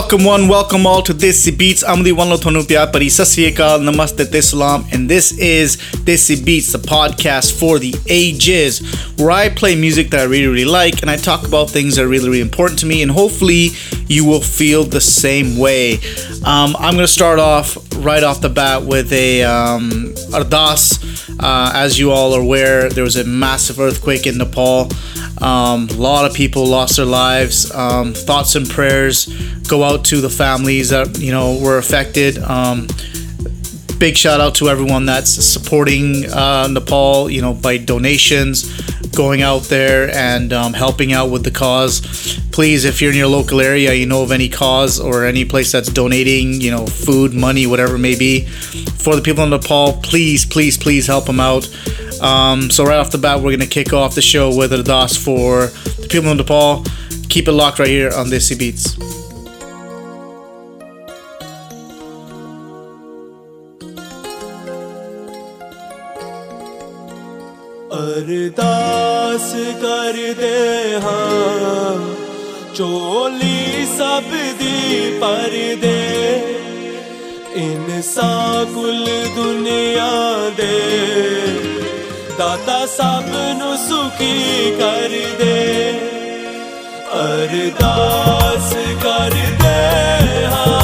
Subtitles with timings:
[0.00, 1.84] Welcome one, welcome all to Desi Beats.
[1.84, 7.60] I'm the one Lotonu Pyapari Sasriyakal Namaste Teslam, and this is Desi Beats, the podcast
[7.60, 8.80] for the ages,
[9.18, 12.06] where I play music that I really, really like, and I talk about things that
[12.06, 13.72] are really, really important to me, and hopefully
[14.06, 15.96] you will feel the same way.
[16.46, 20.98] Um, I'm gonna start off right off the bat with a um, ardas.
[21.38, 24.88] Uh, as you all are aware, there was a massive earthquake in Nepal.
[25.40, 27.70] Um, a lot of people lost their lives.
[27.72, 29.26] Um, thoughts and prayers
[29.68, 32.38] go out to the families that you know were affected.
[34.00, 37.28] Big shout out to everyone that's supporting uh, Nepal.
[37.28, 42.00] You know by donations, going out there and um, helping out with the cause.
[42.50, 45.70] Please, if you're in your local area, you know of any cause or any place
[45.70, 50.00] that's donating, you know, food, money, whatever it may be, for the people in Nepal,
[50.02, 51.68] please, please, please help them out.
[52.22, 55.22] Um, so right off the bat, we're gonna kick off the show with a ardas
[55.22, 55.66] for
[56.00, 56.84] the people in Nepal.
[57.28, 59.19] Keep it locked right here on Desi Beats.
[68.20, 72.14] ਅਰਦਾਸ ਕਰਦੇ ਹਾਂ।
[72.74, 74.22] ਚੋਲੀ ਸਭ
[74.58, 76.42] ਦੀ ਪਰਦੇ,
[77.54, 80.10] ਇਨਸਾ ਕੁਲ ਦੁਨੀਆ
[80.56, 80.80] ਦੇ।
[82.38, 83.24] ਦਾਤਾ ਸਭ
[83.58, 85.08] ਨੂੰ ਸੁਖੀ ਕਰ
[85.38, 85.92] ਦੇ
[87.14, 90.79] ਅਰਦਾਸ ਕਰਦੇ ਹਾਂ।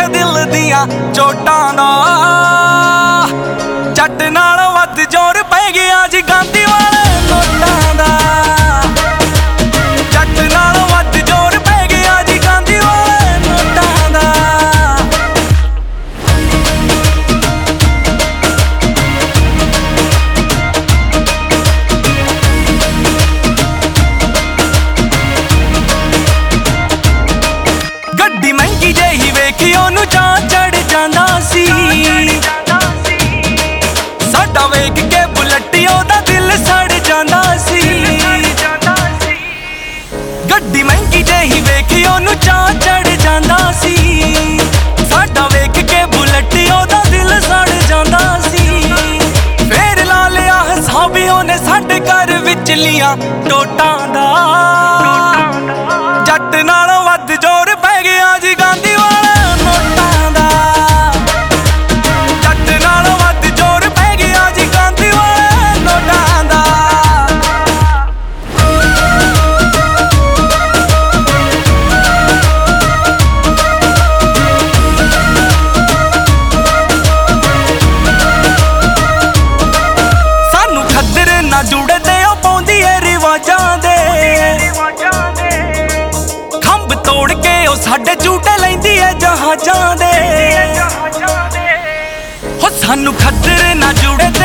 [0.00, 1.86] ਸਾਡੇ ਦਿਲ ਦੀਆਂ ਚੋਟਾਂ ਦਾ।
[3.94, 6.59] ਜੱਟ ਨਾਲੋਂ ਵੱਧ ਜ਼ੋਰ ਪੈ ਗਿਆ ਜੀ ਗਾਂਧੀ
[52.70, 53.16] ਚੱਲੀਆਂ
[53.48, 54.26] ਟੋਟਾਂ ਦਾ।
[93.90, 94.39] I Jude.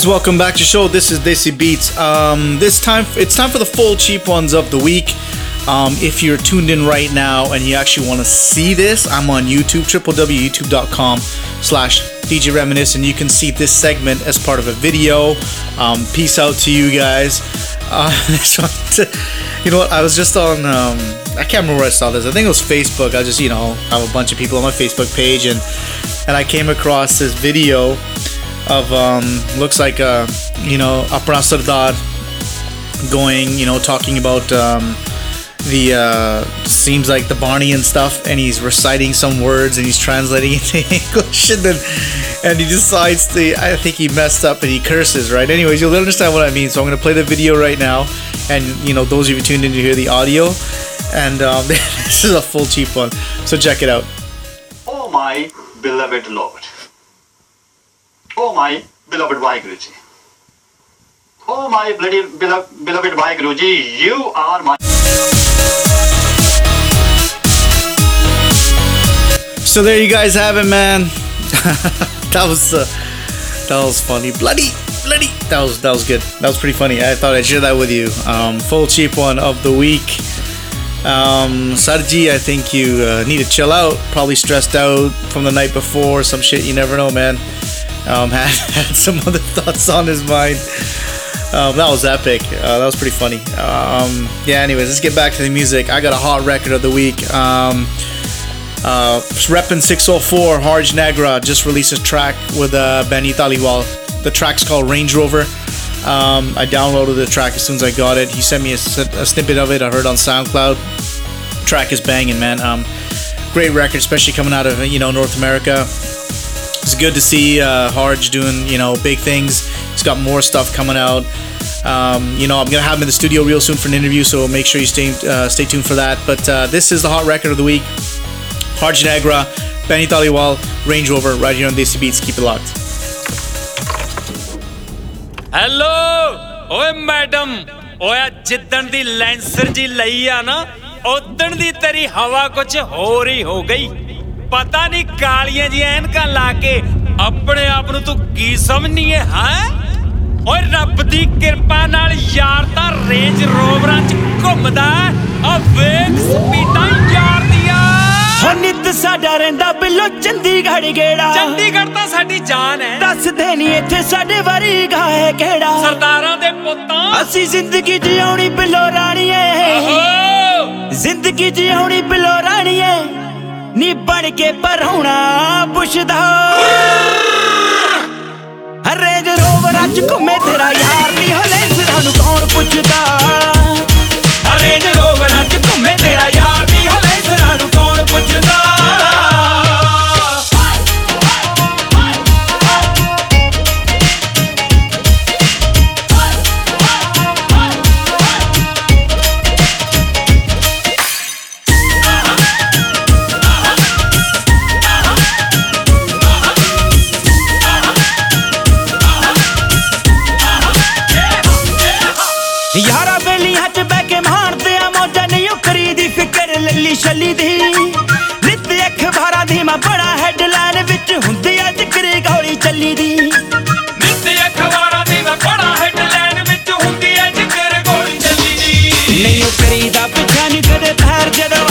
[0.00, 0.88] Guys, welcome back to the show.
[0.88, 1.96] This is Desi Beats.
[1.98, 5.14] Um, this time, it's time for the full cheap ones of the week.
[5.68, 9.28] Um, if you're tuned in right now and you actually want to see this, I'm
[9.28, 11.18] on YouTube, www.youtube.com
[11.60, 15.34] slash DJ Reminisce, and you can see this segment as part of a video.
[15.76, 17.42] Um, peace out to you guys.
[17.90, 18.10] Uh,
[19.64, 19.92] you know what?
[19.92, 20.98] I was just on, um,
[21.36, 22.24] I can't remember where I saw this.
[22.24, 23.14] I think it was Facebook.
[23.14, 25.60] I just, you know, have a bunch of people on my Facebook page, and
[26.26, 27.96] and I came across this video
[28.70, 29.24] of um,
[29.58, 30.26] looks like uh,
[30.62, 31.92] you know Apra Sardar
[33.10, 34.94] going, you know, talking about um,
[35.68, 39.98] the uh, seems like the Barney and stuff, and he's reciting some words and he's
[39.98, 41.76] translating it to English, and then
[42.44, 43.54] and he decides to.
[43.58, 45.32] I think he messed up and he curses.
[45.32, 45.48] Right.
[45.48, 46.68] Anyways, you'll understand what I mean.
[46.68, 48.06] So I'm gonna play the video right now,
[48.50, 50.52] and you know those of you tuned in to hear the audio,
[51.14, 53.10] and um, this is a full cheap one.
[53.46, 54.04] So check it out.
[54.86, 55.50] Oh my
[55.82, 56.62] beloved Lord.
[58.36, 59.92] Oh my beloved Waheguruji.
[61.48, 64.76] Oh my bloody beloved, beloved Waheguruji, you are my
[69.58, 71.02] So there you guys have it, man.
[72.32, 72.84] that was uh,
[73.68, 74.32] that was funny.
[74.32, 74.70] Bloody,
[75.04, 75.28] bloody.
[75.48, 76.20] That was that was good.
[76.40, 77.00] That was pretty funny.
[77.00, 78.08] I thought I'd share that with you.
[78.26, 80.18] Um, full cheap one of the week.
[81.04, 83.96] Um, Sarji, I think you uh, need to chill out.
[84.12, 86.22] Probably stressed out from the night before.
[86.22, 86.64] Some shit.
[86.64, 87.36] You never know, man.
[88.06, 90.56] Um, had, had some other thoughts on his mind.
[91.52, 92.42] Um, that was epic.
[92.44, 93.38] Uh, that was pretty funny.
[93.58, 94.62] Um, yeah.
[94.62, 95.90] Anyways, let's get back to the music.
[95.90, 97.28] I got a hot record of the week.
[97.34, 97.86] Um,
[98.82, 104.22] uh, Reppin 604, Harj Nagra just released a track with uh, Benny Dhaliwal.
[104.22, 105.40] The track's called Range Rover.
[106.06, 108.30] Um, I downloaded the track as soon as I got it.
[108.30, 109.82] He sent me a, a snippet of it.
[109.82, 111.66] I heard on SoundCloud.
[111.66, 112.58] Track is banging, man.
[112.60, 112.86] Um,
[113.52, 115.84] great record, especially coming out of you know North America.
[116.82, 119.68] It's good to see uh, Harj doing you know big things.
[119.92, 121.24] He's got more stuff coming out.
[121.84, 124.24] Um, you know, I'm gonna have him in the studio real soon for an interview,
[124.24, 126.18] so make sure you stay uh, stay tuned for that.
[126.26, 127.82] But uh, this is the hot record of the week.
[128.80, 129.44] Harj Nagra,
[129.88, 132.20] Benny Dhaliwal, Range Rover, right here on Desi Beats.
[132.20, 132.76] Keep it locked.
[135.52, 136.38] Hello,
[136.70, 137.48] ਓਏ Madam,
[138.02, 140.66] ਓਏ ਜਿੱਦਣ ਦੀ Lancer ਜੀ ਲਈ ਆ ਨਾ
[141.06, 142.48] ਉਦਣ ਦੀ ਤੇਰੀ ਹਵਾ
[144.50, 146.80] ਪਤਾ ਨਹੀਂ ਕਾਲੀਆਂ ਜੀ ਐਨਕਾਂ ਲਾ ਕੇ
[147.20, 149.64] ਆਪਣੇ ਆਪ ਨੂੰ ਤੂੰ ਕੀ ਸਮਝਨੀ ਹੈ ਹੈ?
[150.48, 154.84] ਓਏ ਰੱਬ ਦੀ ਕਿਰਪਾ ਨਾਲ ਯਾਰ ਤਾਂ ਰੇਂਜ ਰੋਵਰਾਂ 'ਚ ਘੁੰਮਦਾ
[155.46, 157.78] ਆ ਵੇਖ ਸਪੀਡਾਂ ਯਾਰ ਦੀਆਂ।
[158.42, 164.02] ਹੋ ਨਿੱਤ ਸਾਡਾ ਰਹਿੰਦਾ ਬਿੱਲੋ ਚੰਡੀਗੜ੍ਹ ਗੇੜਾ। ਚੰਡੀਗੜ੍ਹ ਤਾਂ ਸਾਡੀ ਜਾਨ ਹੈ ਦੱਸਦੇ ਨਹੀਂ ਇੱਥੇ
[164.10, 165.76] ਸਾਡੇ ਵਾਰੀ ਗਾਏ ਕਿਹੜਾ?
[165.82, 169.42] ਸਰਦਾਰਾਂ ਦੇ ਪੁੱਤਾਂ। ਅਸੀਂ ਜ਼ਿੰਦਗੀ ਜਿਉਣੀ ਬਿੱਲੋ ਰਾਣੀਏ।
[171.02, 172.92] ਜ਼ਿੰਦਗੀ ਜਿਉਣੀ ਬਿੱਲੋ ਰਾਣੀਏ।
[173.76, 175.14] ਨੀ ਬਣ ਕੇ ਪਰਉਣਾ
[175.74, 176.18] ਪੁੱਛਦਾ।
[179.00, 183.00] ਰੇਂਜ ਰੋਵਰ ਅੱਜ ਘੁੰਮੇ ਤੇਰਾ ਯਾਰ ਨਹੀਂ ਹਲੇ ਸਿਰਾਂ ਨੂੰ ਕੌਣ ਪੁੱਛਦਾ?
[184.62, 186.49] ਰੇਂਜ ਰੋਵਰ ਅੱਜ ਘੁੰਮੇ ਤੇਰਾ ਯਾਰ
[217.00, 217.48] ਛੱਲੀ ਦੀ
[218.44, 225.04] ਨਿੱਤ ਅਖਬਾਰਾਂ ਦੀ ਮੈਂ ਬੜਾ ਹੈਡਲਾਈਨ ਵਿੱਚ ਹੁੰਦੀ ਆ ਜ਼ਿਕਰ ਗੋਲੀ ਚੱਲੀ ਦੀ ਨਿੱਤ ਅਖਬਾਰਾਂ
[225.06, 230.48] ਦੀ ਮੈਂ ਬੜਾ ਹੈਡਲਾਈਨ ਵਿੱਚ ਹੁੰਦੀ ਐ ਜ਼ਿਕਰ ਗੋਲੀ ਚੱਲੀ ਦੀ ਨਹੀਂ ਉਹ ਕਰੀਦਾ ਪਿੱਛਾ
[230.48, 231.68] ਨਹੀਂ ਕਦੇ ਪੈਰ ਜਦੋਂ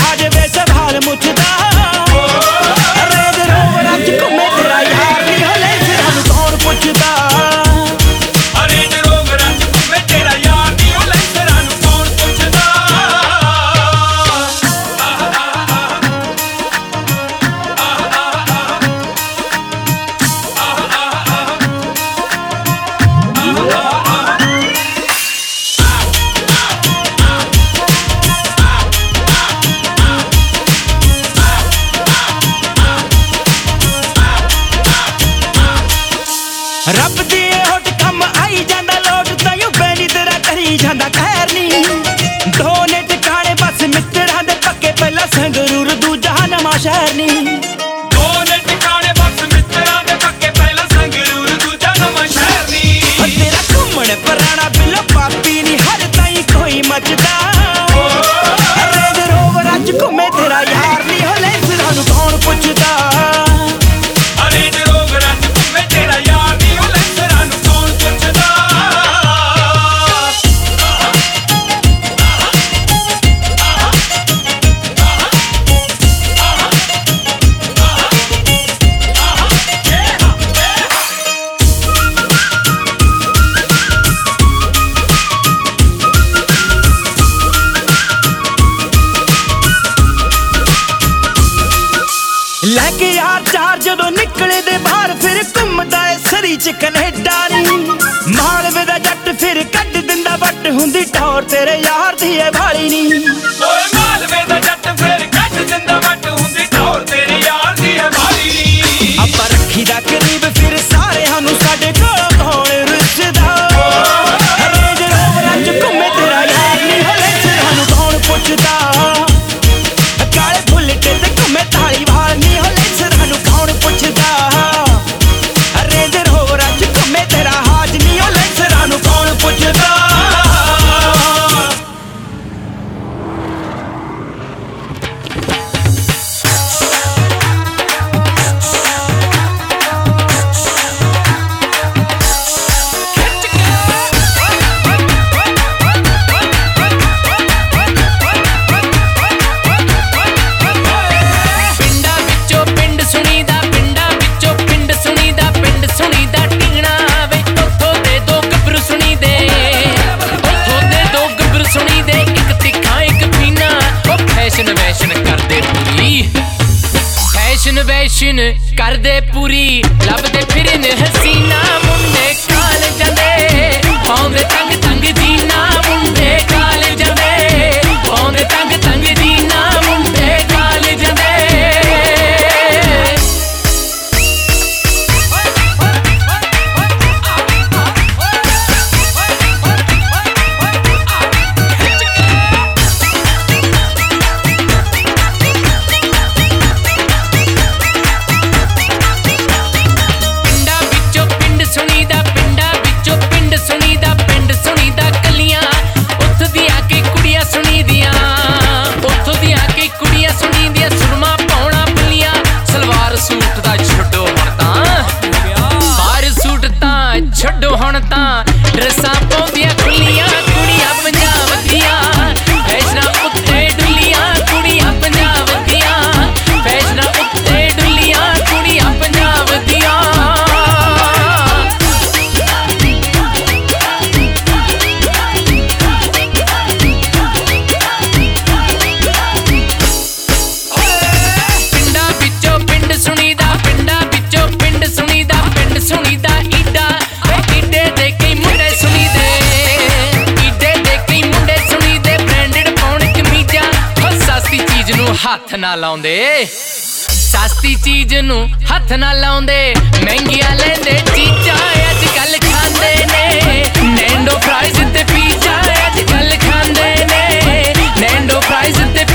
[255.26, 261.56] ਹੱਥ ਨਾ ਲਾਉਂਦੇ। ਸਸਤੀ ਚੀਜ਼ ਨੂੰ ਹੱਥ ਨਾ ਲਾਉਂਦੇ। ਮਹਿੰਗੀਆਂ ਲੈਂਦੇ ਚੀਜ਼ਾਂ
[261.90, 269.06] ਅੱਜ ਕੱਲ ਖਾਂਦੇ ਨੇ। ਨੈਂਡੋ ਪ੍ਰਾਈਜ਼ ਤੇ ਪੀਜ਼ਾ ਅੱਜ ਕੱਲ ਖਾਂਦੇ ਨੇ। ਨੈਂਡੋ ਪ੍ਰਾਈਜ਼ ਤੇ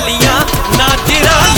[0.00, 0.40] ਚੱਲੀਆਂ
[0.78, 1.49] ਨਾਜਰਾ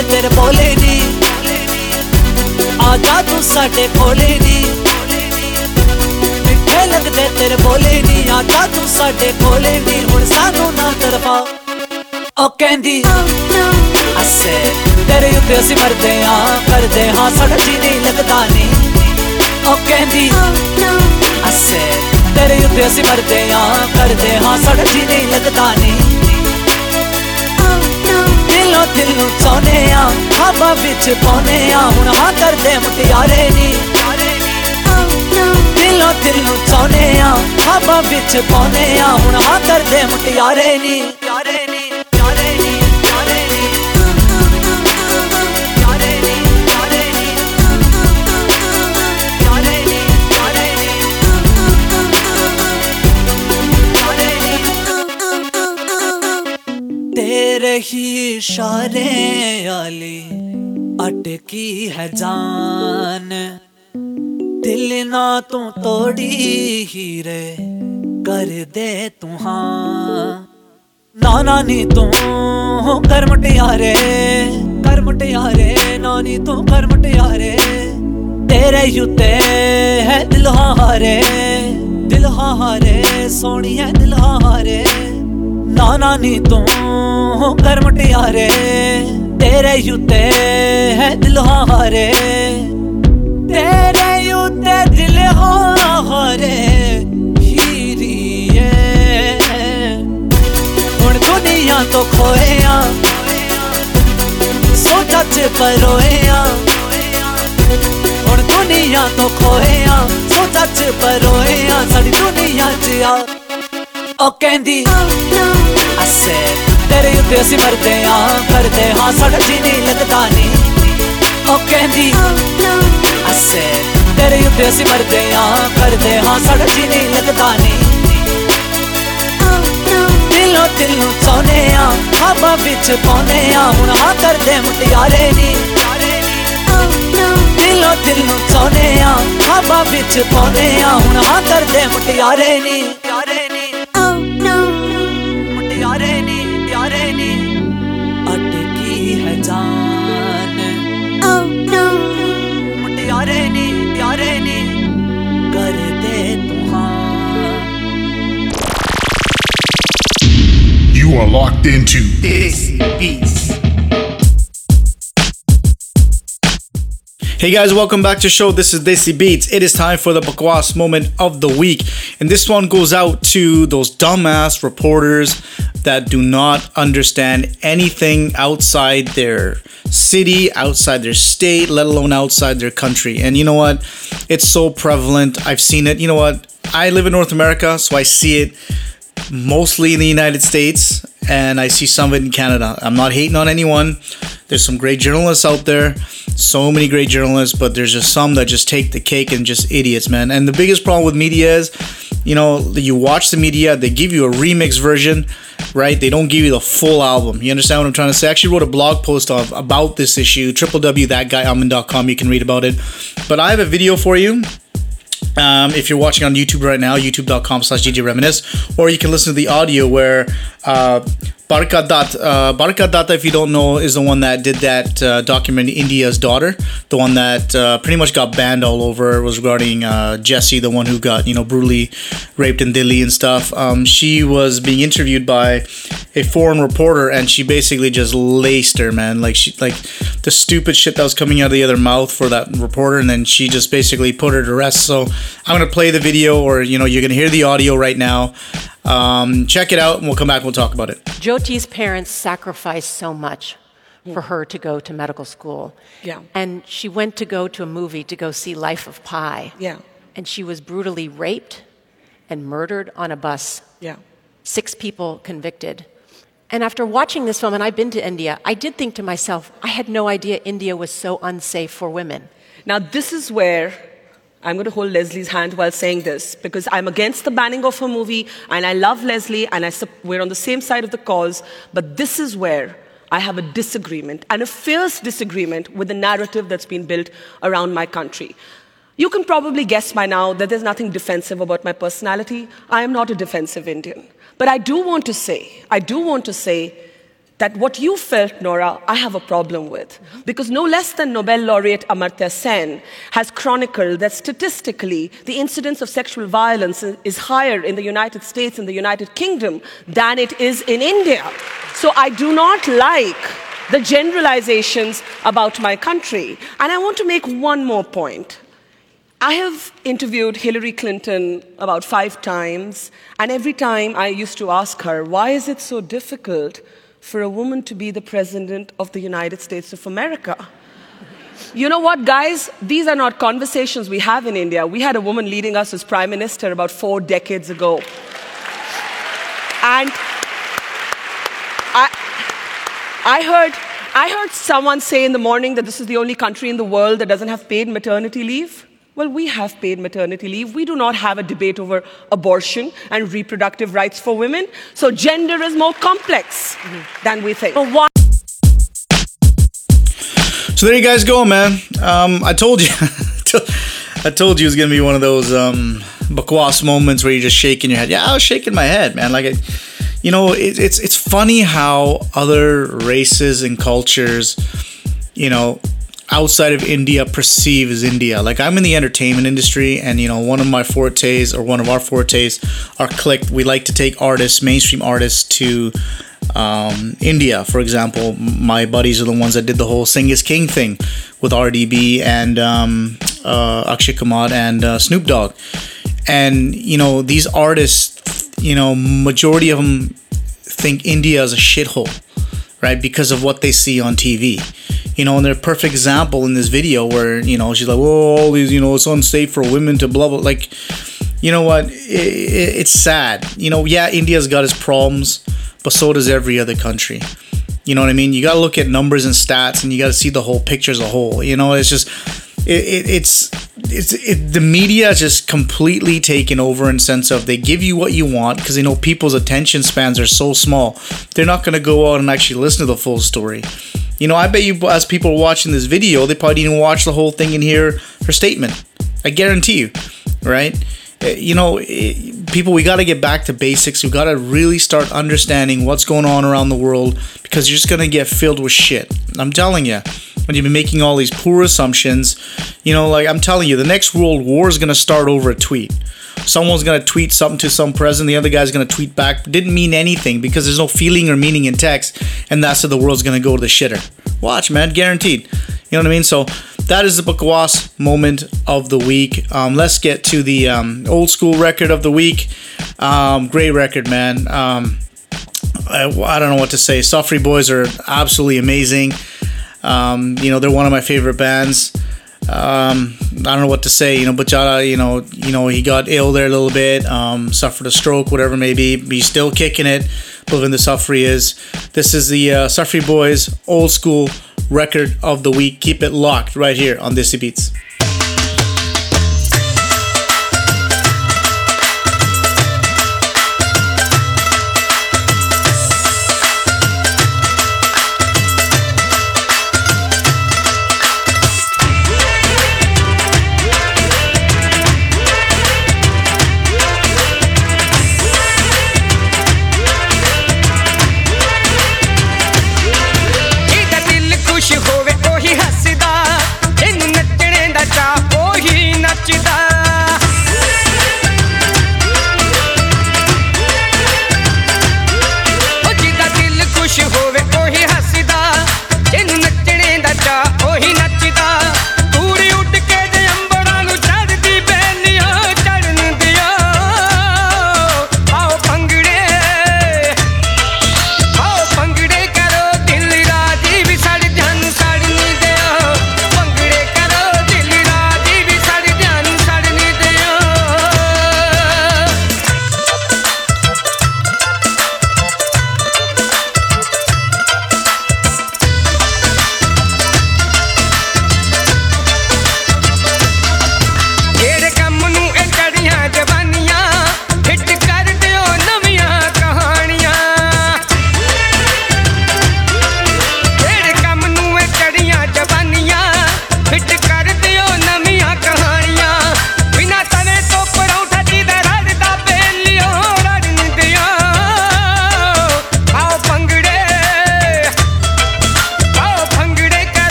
[0.00, 1.00] ਵੇ ਤੇਰੇ ਬੋਲੇ ਦੀ।
[2.80, 4.64] ਆ ਜਾ ਤੂੰ ਸਾਡੇ ਕੋਲੇ ਦੀ।
[6.46, 11.34] ਮਿੱਠੇ ਲੱਗਦੇ ਤੇਰੇ ਬੋਲੇ ਦੀ। ਆ ਜਾ ਤੂੰ ਸਾਡੇ ਕੋਲੇ ਦੀ। ਹੁਣ ਸਾਨੂੰ ਨਾ ਤਰਫਾ
[12.38, 13.02] ਉਹ ਕਹਿੰਦੀ
[14.20, 14.58] ਅਸੇ
[15.08, 16.38] ਤੇਰੇ ਉੱਤੇ ਅਸੀਂ ਮਰਦੇ ਆ
[16.70, 18.68] ਕਰਦੇ ਹਾਂ ਸਾਡਾ ਜੀ ਨਹੀਂ ਲੱਗਦਾ ਨਹੀਂ
[19.68, 20.30] ਉਹ ਕਹਿੰਦੀ
[21.48, 21.80] ਅਸੇ
[22.36, 23.60] ਤੇਰੇ ਉੱਤੇ ਅਸੀਂ ਮਰਦੇ ਆ
[23.96, 26.19] ਕਰਦੇ ਹਾਂ ਸਾਡਾ ਜੀ ਨਹੀਂ ਲੱਗਦਾ ਨਹੀਂ
[28.70, 33.72] ਦਿਲੋਂ ਦਿਲ ਨੂੰ ਚਾਉਨੇ ਆ ਖਾਬਾਂ ਵਿੱਚ ਪਾਉਨੇ ਆ ਹੁਣ ਆ ਕਰਦੇ ਮੁਟਿਆਰੇ ਨੀ।
[34.86, 41.00] oh, ਦਿਲੋਂ ਦਿਲ ਨੂੰ ਚਾਉਨੇ ਆ ਖਾਬਾਂ ਵਿੱਚ ਪਾਉਨੇ ਆ ਹੁਣ ਆ ਕਰਦੇ ਮੁਟਿਆਰੇ ਨੀ।
[41.20, 41.80] ਪਿਆਰੇ ਨੀ
[57.82, 59.02] here ਇਸ਼ਾਰੇ
[59.66, 60.20] ਵਾਲੀ
[61.08, 63.28] ਅਟਕੀ ਹੈ ਜਾਨ।
[64.62, 66.28] ਦਿਲ ਨਾ ਤੂੰ ਤੋੜੀ
[66.94, 67.56] ਹੀਰੇ
[68.26, 70.44] ਕਰ ਦੇ ਤੂੰ ਹਾਂ।
[71.16, 72.10] ਨਾ ਨਾ ਨੀ ਤੂੰ
[73.02, 73.94] ਕਰ ਮਟਿਆਰੇ
[74.84, 77.56] ਕਰ ਮਟਿਆਰੇ ਨਾ ਨੀ ਤੂੰ ਕਰ ਮਟਿਆਰੇ
[78.50, 79.32] ਤੇਰੇ ਯੁੱਤੇ
[80.08, 81.20] ਹੈ ਦਿਲ ਹਾਰੇ
[82.08, 84.84] ਦਿਲ ਹਾਰੇ ਸੋਹਣੀ ਹੈ ਦਿਲ ਹਾਰੇ।
[85.79, 86.65] ਨਾ ਨਾਨੀ ਤੂੰ
[87.57, 88.47] ਕਰ ਮਟਿਆਰੇ
[89.39, 90.19] ਤੇਰੇ ਯੁੱਤੇ
[90.97, 92.11] ਹੈ ਦਿਲ ਹਾਰੇ
[93.49, 95.17] ਤੇਰੇ ਯੁੱਤੇ ਦਿਲ
[96.09, 96.51] ਹਾਰੇ
[97.41, 98.69] ਹੀਰੀਏ
[101.01, 102.81] ਹੁਣ ਦੁਨੀਆ ਤੋਂ ਖੋਏ ਆ
[104.75, 106.45] ਸੋਚਾਂ ਚ ਪਰੋਏ ਆ
[108.27, 109.99] ਹੁਣ ਦੁਨੀਆ ਤੋਂ ਖੋਏ ਆ
[110.29, 113.17] ਸੋਚਾਂ ਚ ਪਰੋਏ ਆ ਸਾਡੀ ਦੁਨੀਆ ਚ ਆ
[114.20, 114.84] ਉਹ ਕਹਿੰਦੀ,
[116.02, 116.34] ਅਸੇ
[116.90, 118.16] ਤੇਰੇ ਉੱਤੇ ਅਸੀਂ ਮਰਦੇ ਆ
[118.50, 120.50] ਕਰਦੇ ਹਾਂ, ਸਾਡਾ ਜੀ ਨਹੀਂ ਲੱਗਦਾ ਨਹੀਂ
[121.48, 122.10] ਉਹ ਕਹਿੰਦੀ,
[123.30, 123.62] ਅਸੇ
[124.16, 125.44] ਤੇਰੇ ਉੱਤੇ ਅਸੀਂ ਮਰਦੇ ਆ
[125.80, 127.78] ਕਰਦੇ ਹਾਂ, ਸਾਡਾ ਜੀ ਨਹੀਂ ਲੱਗਦਾ ਨਹੀਂ
[130.30, 135.54] ਦਿਲੋਂ ਦਿਲ ਨੂੰ ਚਾਹੁੰਦੇ ਆ ਖਾਬਾਂ ਵਿੱਚ ਪਾਉਂਦੇ ਆ ਹੁਣ ਹਾਂ ਕਰਦੇ ਮੁਟਿਆਰੇ ਨੀ।
[137.58, 139.14] ਦਿਲੋਂ ਦਿਲ ਨੂੰ ਚਾਹੁੰਦੇ ਆ
[139.46, 142.82] ਖਾਬਾਂ ਵਿੱਚ ਪਾਉਂਦੇ ਆ ਹੁਣ ਹਾਂ ਕਰਦੇ ਮੁਟਿਆਰੇ ਨੀ।
[161.10, 163.50] You are locked into Desi Beats.
[167.40, 168.52] Hey guys, welcome back to the show.
[168.52, 169.52] This is Desi Beats.
[169.52, 171.82] It is time for the Bakwas moment of the week.
[172.20, 175.42] And this one goes out to those dumbass reporters
[175.82, 179.56] that do not understand anything outside their
[179.86, 183.18] city, outside their state, let alone outside their country.
[183.18, 183.78] And you know what?
[184.28, 185.44] It's so prevalent.
[185.44, 185.98] I've seen it.
[185.98, 186.46] You know what?
[186.72, 188.54] I live in North America, so I see it
[189.30, 192.76] mostly in the United States and I see some of it in Canada.
[192.82, 193.98] I'm not hating on anyone.
[194.48, 198.46] There's some great journalists out there, so many great journalists, but there's just some that
[198.46, 200.32] just take the cake and just idiots, man.
[200.32, 201.70] And the biggest problem with media is,
[202.24, 205.26] you know, you watch the media, they give you a remix version,
[205.72, 206.00] right?
[206.00, 207.42] They don't give you the full album.
[207.42, 208.26] You understand what I'm trying to say?
[208.26, 212.08] I actually wrote a blog post of about this issue, www.thatguyamin.com.
[212.08, 212.74] You can read about it.
[213.28, 214.42] But I have a video for you
[215.36, 219.32] um, if you're watching on YouTube right now, youtube.com slash Reminisce, or you can listen
[219.32, 220.26] to the audio where
[220.64, 221.06] uh,
[221.50, 225.20] Barkha Dutt, uh, Barkha if you don't know, is the one that did that uh,
[225.68, 226.54] India's Daughter,
[226.90, 229.16] the one that uh, pretty much got banned all over.
[229.16, 231.90] It was regarding uh, Jessie, the one who got, you know, brutally
[232.36, 233.52] raped in Delhi and stuff.
[233.52, 235.66] Um, she was being interviewed by
[236.14, 239.20] a foreign reporter and she basically just laced her, man.
[239.20, 239.74] Like, she, like
[240.22, 243.10] the stupid shit that was coming out of the other mouth for that reporter, and
[243.10, 244.86] then she just basically put her to rest.
[244.86, 245.08] So
[245.46, 248.34] I'm to play the video, or, you know, you're to hear the audio right now.
[248.84, 251.04] Um, check it out, and we'll come back and we'll talk about it.
[251.04, 253.56] Jyoti's parents sacrificed so much
[254.12, 255.76] for her to go to medical school.
[256.02, 256.22] Yeah.
[256.34, 259.52] And she went to go to a movie to go see Life of Pi.
[259.58, 259.78] Yeah.
[260.16, 261.62] And she was brutally raped
[262.28, 263.62] and murdered on a bus.
[263.80, 263.96] Yeah.
[264.42, 265.86] Six people convicted.
[266.50, 269.52] And after watching this film, and I've been to India, I did think to myself,
[269.62, 272.28] I had no idea India was so unsafe for women.
[272.66, 273.72] Now, this is where
[274.42, 277.78] I'm going to hold Leslee's hand while saying this because I'm against the banning of
[277.78, 279.72] her movie and I love Leslie and I,
[280.02, 281.42] we're on the same side of the cause.
[281.74, 282.74] But this is where
[283.12, 287.10] I have a disagreement and a fierce disagreement with the narrative that's been built
[287.42, 288.34] around my country.
[288.96, 292.48] You can probably guess by now that there's nothing defensive about my personality.
[292.70, 294.06] I am not a defensive Indian.
[294.38, 296.89] But I do want to say, I do want to say
[297.40, 299.98] that what you felt, Nora, I have a problem with.
[300.26, 302.82] Because no less than Nobel laureate Amartya Sen
[303.12, 308.58] has chronicled that statistically the incidence of sexual violence is higher in the United States
[308.58, 311.24] and the United Kingdom than it is in India.
[311.74, 313.24] So I do not like
[313.70, 316.38] the generalizations about my country.
[316.58, 318.38] And I want to make one more point.
[319.22, 324.80] I have interviewed Hillary Clinton about five times, and every time I used to ask
[324.82, 326.60] her, why is it so difficult
[327.00, 330.48] for a woman to be the president of the United States of America?
[331.54, 332.50] You know what, guys?
[332.62, 334.66] These are not conversations we have in India.
[334.66, 337.78] We had a woman leading us as prime minister about four decades ago.
[339.62, 339.90] And
[341.72, 341.88] I,
[343.04, 343.52] I heard,
[343.94, 346.64] I heard someone say in the morning that this is the only country in the
[346.64, 348.66] world that doesn't have paid maternity leave.
[348.96, 350.54] Well, we have paid maternity leave.
[350.54, 354.48] We do not have a debate over abortion and reproductive rights for women.
[354.74, 356.56] So gender is more complex.
[357.04, 357.54] than we think.
[357.54, 357.86] But why?
[360.56, 361.52] So there you guys go, man.
[361.80, 362.68] Um, I told you,
[364.04, 367.22] I told you it was gonna be one of those um, bakwas moments where you're
[367.22, 367.90] just shaking your head.
[367.90, 369.12] Yeah, I was shaking my head, man.
[369.12, 369.38] Like, it,
[370.02, 374.36] you know, it, it's it's funny how other races and cultures,
[375.14, 375.60] you know,
[376.10, 378.22] outside of India perceive as India.
[378.22, 381.60] Like I'm in the entertainment industry, and you know, one of my fortes or one
[381.60, 382.40] of our fortes
[382.78, 383.30] are clicked.
[383.30, 385.72] We like to take artists, mainstream artists, to
[386.34, 388.14] um, India, for example.
[388.14, 390.78] My buddies are the ones that did the whole Sing is King thing
[391.20, 395.34] with RDB and um, uh, Akshay Kumar and uh, Snoop Dogg.
[396.08, 399.94] And you know, these artists, you know, majority of them
[400.42, 401.88] think India is a shithole
[402.62, 402.80] right?
[402.80, 404.38] Because of what they see on TV.
[404.96, 407.78] You know, and they're a perfect example in this video where, you know, she's like,
[407.78, 410.18] oh, these, you know, it's unsafe for women to blah, blah.
[410.18, 410.50] Like,
[411.22, 411.66] you know what?
[411.66, 413.26] It, it, it's sad.
[413.36, 415.24] You know, yeah, India's got its problems,
[415.62, 417.00] but so does every other country.
[417.64, 418.12] You know what I mean?
[418.12, 420.40] You got to look at numbers and stats and you got to see the whole
[420.40, 421.22] picture as a whole.
[421.22, 421.88] You know, it's just,
[422.46, 423.30] it, it, it's
[423.72, 427.92] it's it, the media just completely taken over in sense of they give you what
[427.92, 430.78] you want because they know people's attention spans are so small
[431.14, 433.42] they're not going to go out and actually listen to the full story.
[433.98, 436.84] You know i bet you as people are watching this video they probably didn't watch
[436.84, 438.64] the whole thing and hear her statement.
[439.04, 439.70] I guarantee you
[440.22, 440.56] right?
[441.00, 443.82] Eh, you know eh, people we got to get back to basics.
[443.82, 447.68] We got to really start understanding what's going on around the world because you're just
[447.68, 448.92] going to get filled with shit.
[449.18, 449.80] I'm telling you
[450.26, 452.16] when you've been making all these poor assumptions
[452.64, 455.30] you know like i'm telling you the next world war is going to start over
[455.30, 455.72] a tweet
[456.26, 459.22] someone's going to tweet something to some president the other guy's going to tweet back
[459.24, 462.76] didn't mean anything because there's no feeling or meaning in text and that's how the
[462.76, 463.80] world's going to go to the shitter
[464.20, 466.24] watch man guaranteed you know what i mean so
[466.70, 469.30] that is the Bakwas moment of the week.
[469.34, 472.28] Um, let's get to the um, old school record of the week.
[472.78, 474.28] Um, great record, man.
[474.28, 474.78] Um,
[475.68, 476.78] I, I, don't know what to say.
[476.78, 478.92] Safri Boys are absolutely amazing.
[479.62, 481.72] Um, you know, they're one of my favorite bands.
[482.28, 483.98] Um, I don't know what to say.
[483.98, 486.84] You know, Bachata, you know, you know, he got ill there a little bit,
[487.32, 488.76] suffered a stroke, whatever may be.
[488.76, 489.88] But he's still kicking it.
[490.26, 491.34] Believing the Safri is.
[491.72, 494.08] This is the uh, Safri Boys old school
[494.48, 495.60] record of the week.
[495.60, 497.52] Keep it locked right here on Desi Beats.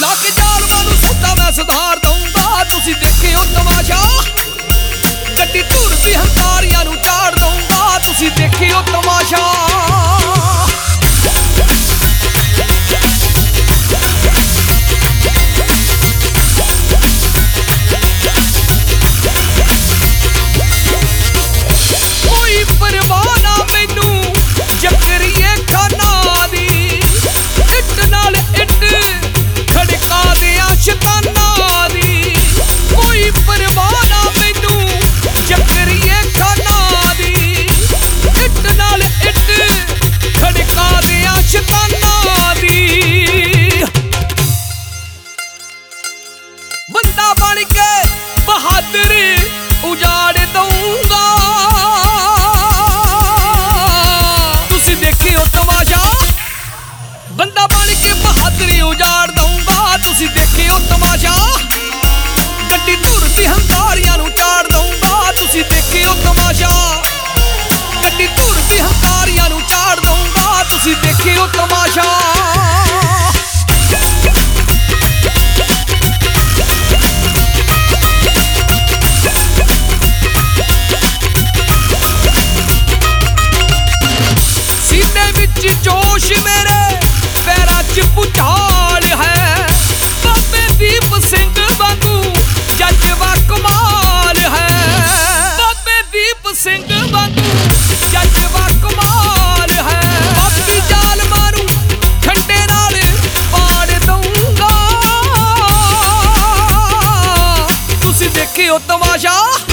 [0.00, 3.98] ਲੱਕ ਜਾਲਮਾਂ ਨੂੰ ਸੱਤਾ ਮੈਂ ਸੁਧਾਰ ਦਊਂਗਾ ਤੁਸੀਂ ਦੇਖਿਓ ਤਮਾਸ਼ਾ।
[5.36, 9.42] ਕੱਟੀ ਧੁਰ ਵੀ ਹੰਕਾਰੀਆਂ ਨੂੰ ਝਾੜ ਦਊਂਗਾ ਤੁਸੀਂ ਦੇਖਿਓ ਤਮਾਸ਼ਾ।
[31.22, 32.34] ਜਹਾਨਾਂ ਦੀ।
[32.94, 34.90] ਕੋਈ ਪਰਵਾਹ ਨਾ ਮੈਨੂੰ
[35.48, 37.68] ਚੱਕਰੀਏ ਖਾਨਾਂ ਦੀ।
[38.44, 39.50] ਇੱਟ ਨਾਲ ਇੱਟ,
[40.40, 43.70] ਖੜਕਾ ਦਿਆਂ ਸ਼ਤਾਨਾਂ ਦੀ।
[46.90, 47.90] ਬੰਦਾ ਬਣ ਕੇ
[48.46, 49.38] ਬਹਾਦਰ
[49.84, 51.26] ਉਜਾੜ ਦਊਂਗਾ।
[54.68, 56.04] ਤੁਸੀਂ ਦੇਖਿਓ ਤਮਾਸ਼ਾ।
[57.32, 59.27] ਬੰਦਾ ਬਣ ਕੇ ਬਹਾਦਰ ਉਜਾੜ
[60.78, 61.34] ਉਹ ਤਮਾਸ਼ਾ
[62.70, 66.70] ਗੱਡੀ ਧੁਰ ਦੀ ਹੰਕਾਰੀਆਂ ਨੂੰ ਚਾੜ ਦਊਂਗਾ। ਤੁਸੀਂ ਦੇਖਿਓ ਤਮਾਸ਼ਾ
[68.04, 72.06] ਗੱਡੀ ਧੁਰ ਦੀ ਹੰਕਾਰੀਆਂ ਨੂੰ ਚਾੜ ਦਊਂਗਾ। ਤੁਸੀਂ ਦੇਖਿਓ ਤਮਾਸ਼ਾ
[85.84, 86.98] ਜੋਸ਼ ਮੇਰੇ।
[87.46, 88.77] ਪੈਰਾਂ 'ਚ ਪੁਚਾ
[108.68, 109.30] よっとましょ？
[109.64, 109.67] う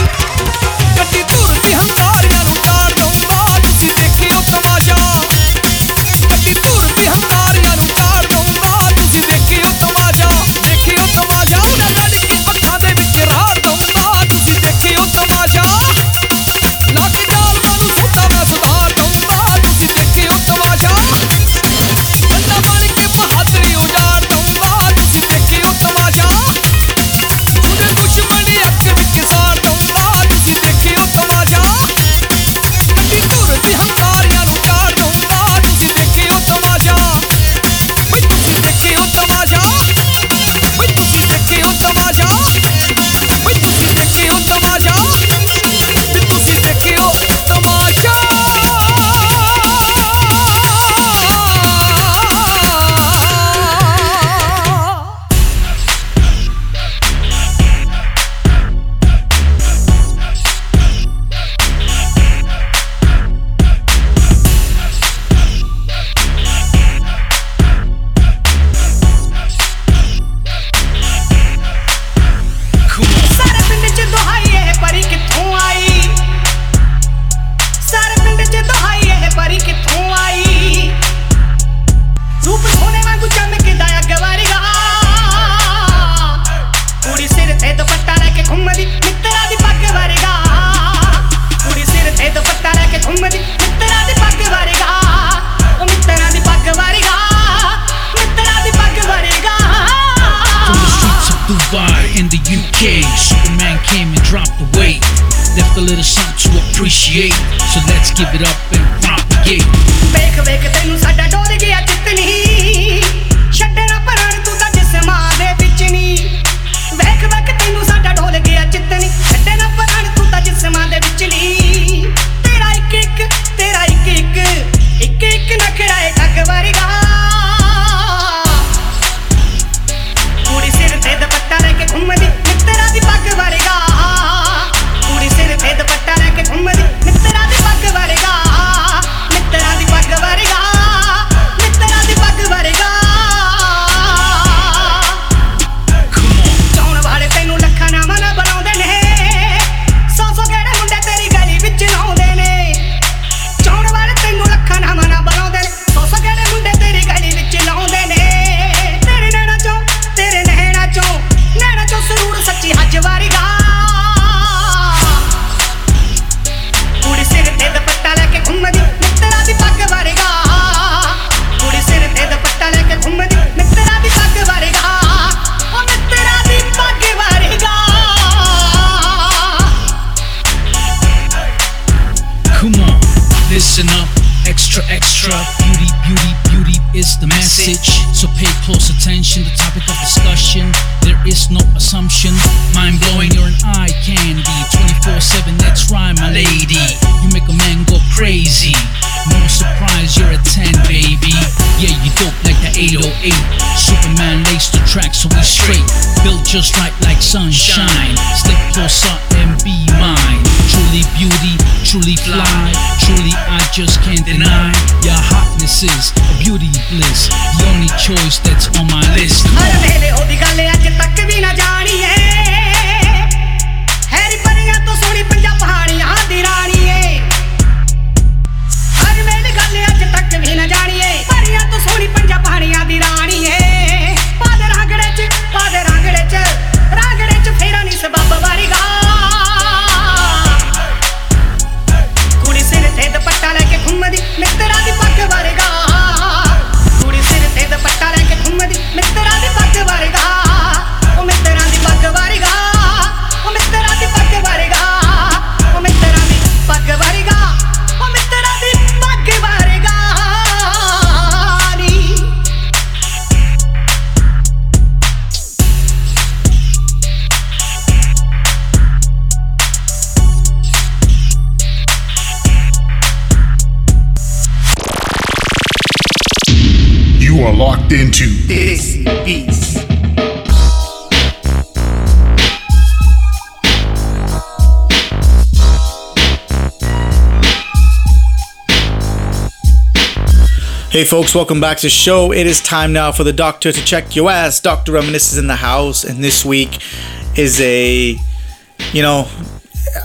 [290.95, 292.31] Hey folks, welcome back to the show.
[292.31, 294.61] It is time now for the doctor to check your ass.
[294.61, 294.93] Dr.
[294.93, 296.79] Reminisce is in the house, and this week
[297.37, 298.15] is a,
[298.93, 299.27] you know,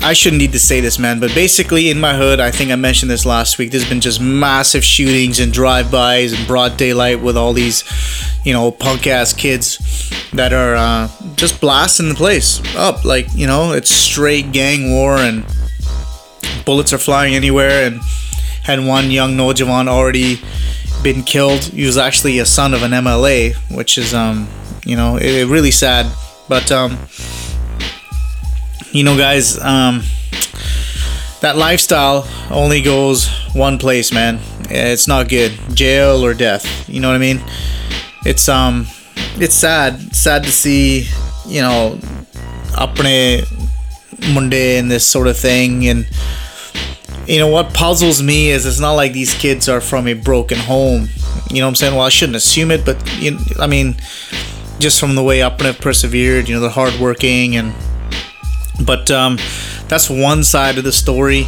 [0.03, 2.75] I shouldn't need to say this, man, but basically in my hood, I think I
[2.75, 3.71] mentioned this last week.
[3.71, 7.85] There's been just massive shootings and drive-bys and broad daylight with all these,
[8.45, 9.79] you know, punk ass kids
[10.33, 13.05] that are uh, just blasting the place up.
[13.05, 15.45] Like, you know, it's straight gang war and
[16.67, 17.87] bullets are flying anywhere.
[17.87, 18.01] And
[18.63, 20.41] had one young Nojawan already
[21.03, 21.61] been killed.
[21.61, 24.49] He was actually a son of an MLA, which is, um,
[24.85, 26.07] you know, it, really sad.
[26.49, 26.99] But um,
[28.93, 30.03] you know, guys, um,
[31.41, 34.41] that lifestyle only goes one place, man.
[34.69, 35.53] It's not good.
[35.75, 36.89] Jail or death.
[36.89, 37.43] You know what I mean?
[38.25, 38.87] It's um,
[39.37, 40.15] it's sad.
[40.15, 41.09] Sad to see,
[41.47, 41.99] you know,
[42.73, 43.43] apne
[44.35, 45.87] munde and this sort of thing.
[45.87, 46.07] And
[47.27, 50.59] you know what puzzles me is it's not like these kids are from a broken
[50.59, 51.09] home.
[51.51, 51.95] You know what I'm saying?
[51.95, 53.97] Well, I shouldn't assume it, but you, I mean,
[54.79, 57.75] just from the way Apne have persevered, you know, they're hardworking and
[58.85, 59.37] but um,
[59.89, 61.47] that's one side of the story.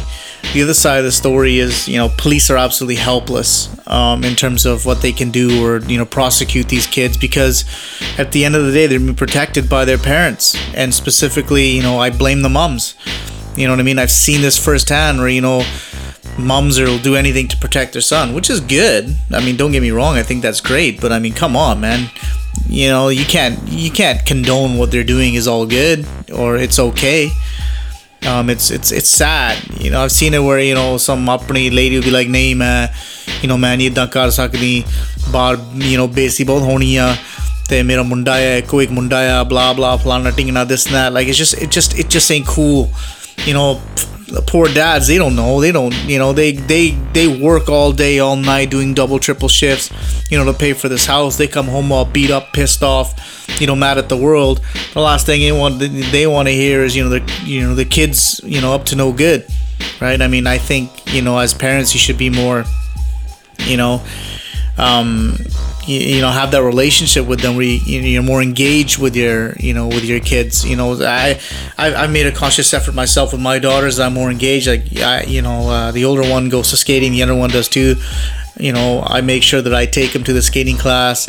[0.53, 4.35] The other side of the story is, you know, police are absolutely helpless um, in
[4.35, 7.65] terms of what they can do or, you know, prosecute these kids because
[8.19, 10.55] at the end of the day, they're being protected by their parents.
[10.75, 12.95] And specifically, you know, I blame the mums.
[13.55, 13.99] You know what I mean?
[13.99, 15.63] I've seen this firsthand where, you know,
[16.37, 19.15] moms will do anything to protect their son, which is good.
[19.31, 21.79] I mean, don't get me wrong, I think that's great, but I mean, come on,
[21.79, 22.09] man.
[22.67, 26.79] You know, you can't you can't condone what they're doing is all good or it's
[26.79, 27.29] okay.
[28.25, 29.57] Um, it's it's it's sad.
[29.79, 32.55] You know, I've seen it where you know some apni lady will be like, "Nahi
[32.55, 32.89] main,
[33.41, 34.85] you know, man, nahi idda kar sakdi.
[35.31, 37.17] bar you know, besi bahut honi a."
[37.69, 41.37] ਤੇ ਮੇਰਾ ਮੁੰਡਾ ਹੈ ਕੋਈ ਇੱਕ blah blah, blah na this ਟਿੰਗਣਾ ਦਿਸਣਾ like it's
[41.37, 42.87] just it just it just saying cool
[43.45, 43.81] you know,
[44.27, 45.61] the poor dads they don't know.
[45.61, 49.49] They don't you know they they they work all day all night doing double triple
[49.49, 49.91] shifts
[50.31, 51.37] you know to pay for this house.
[51.37, 53.13] They come home all beat up pissed off
[53.59, 54.61] you know mad at the world.
[54.93, 57.75] The last thing they want they want to hear is you know the you know
[57.75, 59.45] the kids you know up to no good
[60.01, 60.21] right?
[60.21, 62.65] I mean i think you know as parents you should be more
[63.59, 64.01] you know
[64.77, 65.37] um
[65.85, 69.55] you, you know have that relationship with them where you, you're more engaged with your
[69.57, 71.39] you know with your kids you know i
[71.77, 73.99] i i made a conscious effort myself with my daughters.
[73.99, 74.67] I'm more engaged.
[74.67, 77.69] Like I, you know uh, the older one goes to skating the other one does
[77.69, 77.95] too.
[78.57, 81.27] You know i make sure that i take them to the skating class.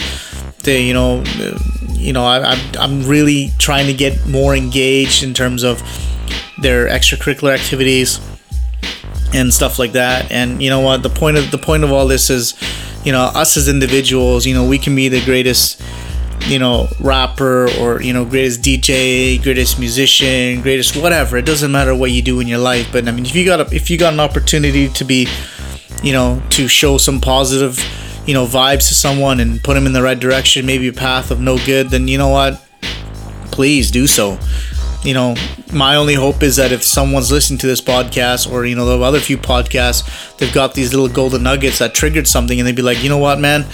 [0.63, 1.23] They you know
[1.91, 5.83] you know I, I'm, I'm really trying to get more engaged in terms of
[6.59, 8.21] their extracurricular activities
[9.35, 10.31] and stuff like that.
[10.31, 11.03] And you know what?
[11.03, 12.55] The point of the point of all this is
[13.05, 15.81] you know us as individuals you know we can be the greatest
[16.47, 21.37] you know rapper or you know greatest dj greatest musician greatest whatever.
[21.37, 23.61] It doesn't matter what you do in your life but i mean if you got
[23.61, 25.29] a, if you got an opportunity to be
[26.03, 27.79] you know to show some positive
[28.27, 31.31] you know vibes to someone and put them in the right direction maybe a path
[31.31, 32.61] of no good then you know what?
[33.51, 34.39] Please do so
[35.05, 35.37] you know,
[35.73, 39.05] my only hope is that if someone's listening to this podcast or, you know, the
[39.05, 42.83] other few podcasts, they've got these little golden nuggets that triggered something and they'd be
[42.83, 43.67] like, you know what, man,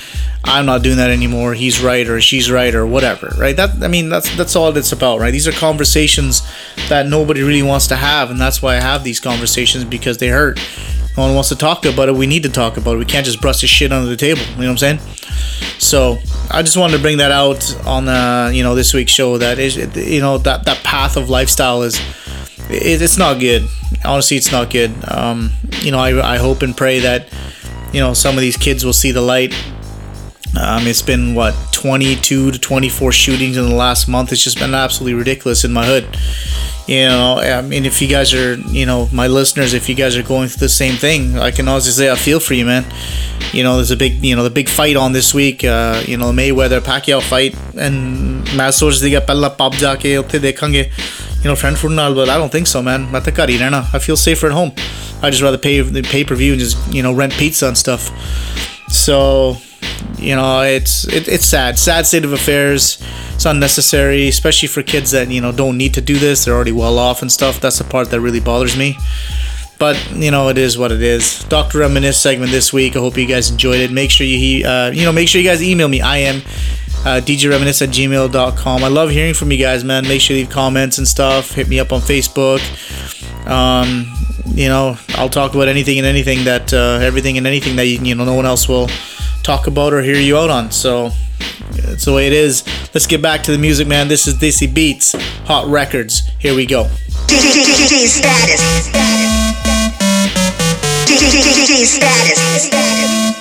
[0.45, 1.55] I'm not doing that anymore.
[1.55, 3.57] He's right or she's right or whatever, right?
[3.57, 5.31] That I mean, that's that's all it's about, right?
[5.31, 6.43] These are conversations
[6.89, 10.29] that nobody really wants to have, and that's why I have these conversations because they
[10.29, 10.59] hurt.
[11.17, 12.15] No one wants to talk about it.
[12.15, 12.99] We need to talk about it.
[12.99, 14.41] We can't just brush this shit under the table.
[14.43, 14.99] You know what I'm saying?
[15.79, 16.19] So
[16.51, 19.39] I just wanted to bring that out on uh, you know this week's show.
[19.39, 21.99] That is, you know, that that path of lifestyle is
[22.69, 23.69] it, it's not good.
[24.05, 24.93] Honestly, it's not good.
[25.09, 27.29] Um, you know, I, I hope and pray that
[27.93, 29.55] you know some of these kids will see the light.
[30.60, 34.32] Um, it's been what 22 to 24 shootings in the last month.
[34.32, 36.08] It's just been absolutely ridiculous in my hood.
[36.88, 40.16] You know, I mean, if you guys are, you know, my listeners, if you guys
[40.16, 42.86] are going through the same thing, I can honestly say I feel for you, man.
[43.52, 45.64] You know, there's a big, you know, the big fight on this week.
[45.64, 50.90] Uh, you know, Mayweather Pacquiao fight, and मैं सोच दिया पहला pub जाके उत्थे देखेंगे.
[51.44, 53.12] You know, friend for but I don't think so, man.
[53.12, 53.92] मैं तो घर ही रहना.
[53.94, 54.72] I feel safer at home.
[55.24, 57.78] I just rather pay the pay per view and just you know rent pizza and
[57.78, 58.12] stuff.
[58.90, 59.58] So
[60.17, 61.79] you know it's it, it's sad.
[61.79, 63.03] Sad state of affairs.
[63.35, 66.45] It's unnecessary especially for kids that you know don't need to do this.
[66.45, 67.61] They're already well off and stuff.
[67.61, 68.99] That's the part that really bothers me.
[69.79, 71.45] But you know it is what it is.
[71.45, 72.97] Dr reminisce segment this week.
[72.97, 73.91] I hope you guys enjoyed it.
[73.91, 76.01] Make sure you uh, you know make sure you guys email me.
[76.01, 76.43] I am
[77.07, 80.05] uh, djreminisce at gmail.com i love hearing from you guys man.
[80.07, 81.53] Make sure you leave comments and stuff.
[81.53, 82.61] Hit me up on facebook.
[83.47, 84.13] Um,
[84.55, 88.15] you know i'll talk about anything and anything that uh, everything and anything that you
[88.15, 88.89] know no one else will
[89.57, 90.71] talk about or hear you out on.
[90.71, 91.11] So
[91.83, 92.63] that's the way it is.
[92.95, 94.07] Let's get back to the music, man.
[94.07, 96.29] This is Desi Beats, Hot Records.
[96.39, 96.85] Here we go.
[97.27, 98.61] Status.
[101.97, 103.40] Status.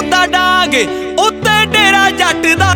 [0.00, 0.74] ਮੂੰਹ ਦਾ ਡਾਂਗ
[1.20, 2.74] ਉੱਤੇ ਡੇਰਾ ਜੱਟ ਦਾ।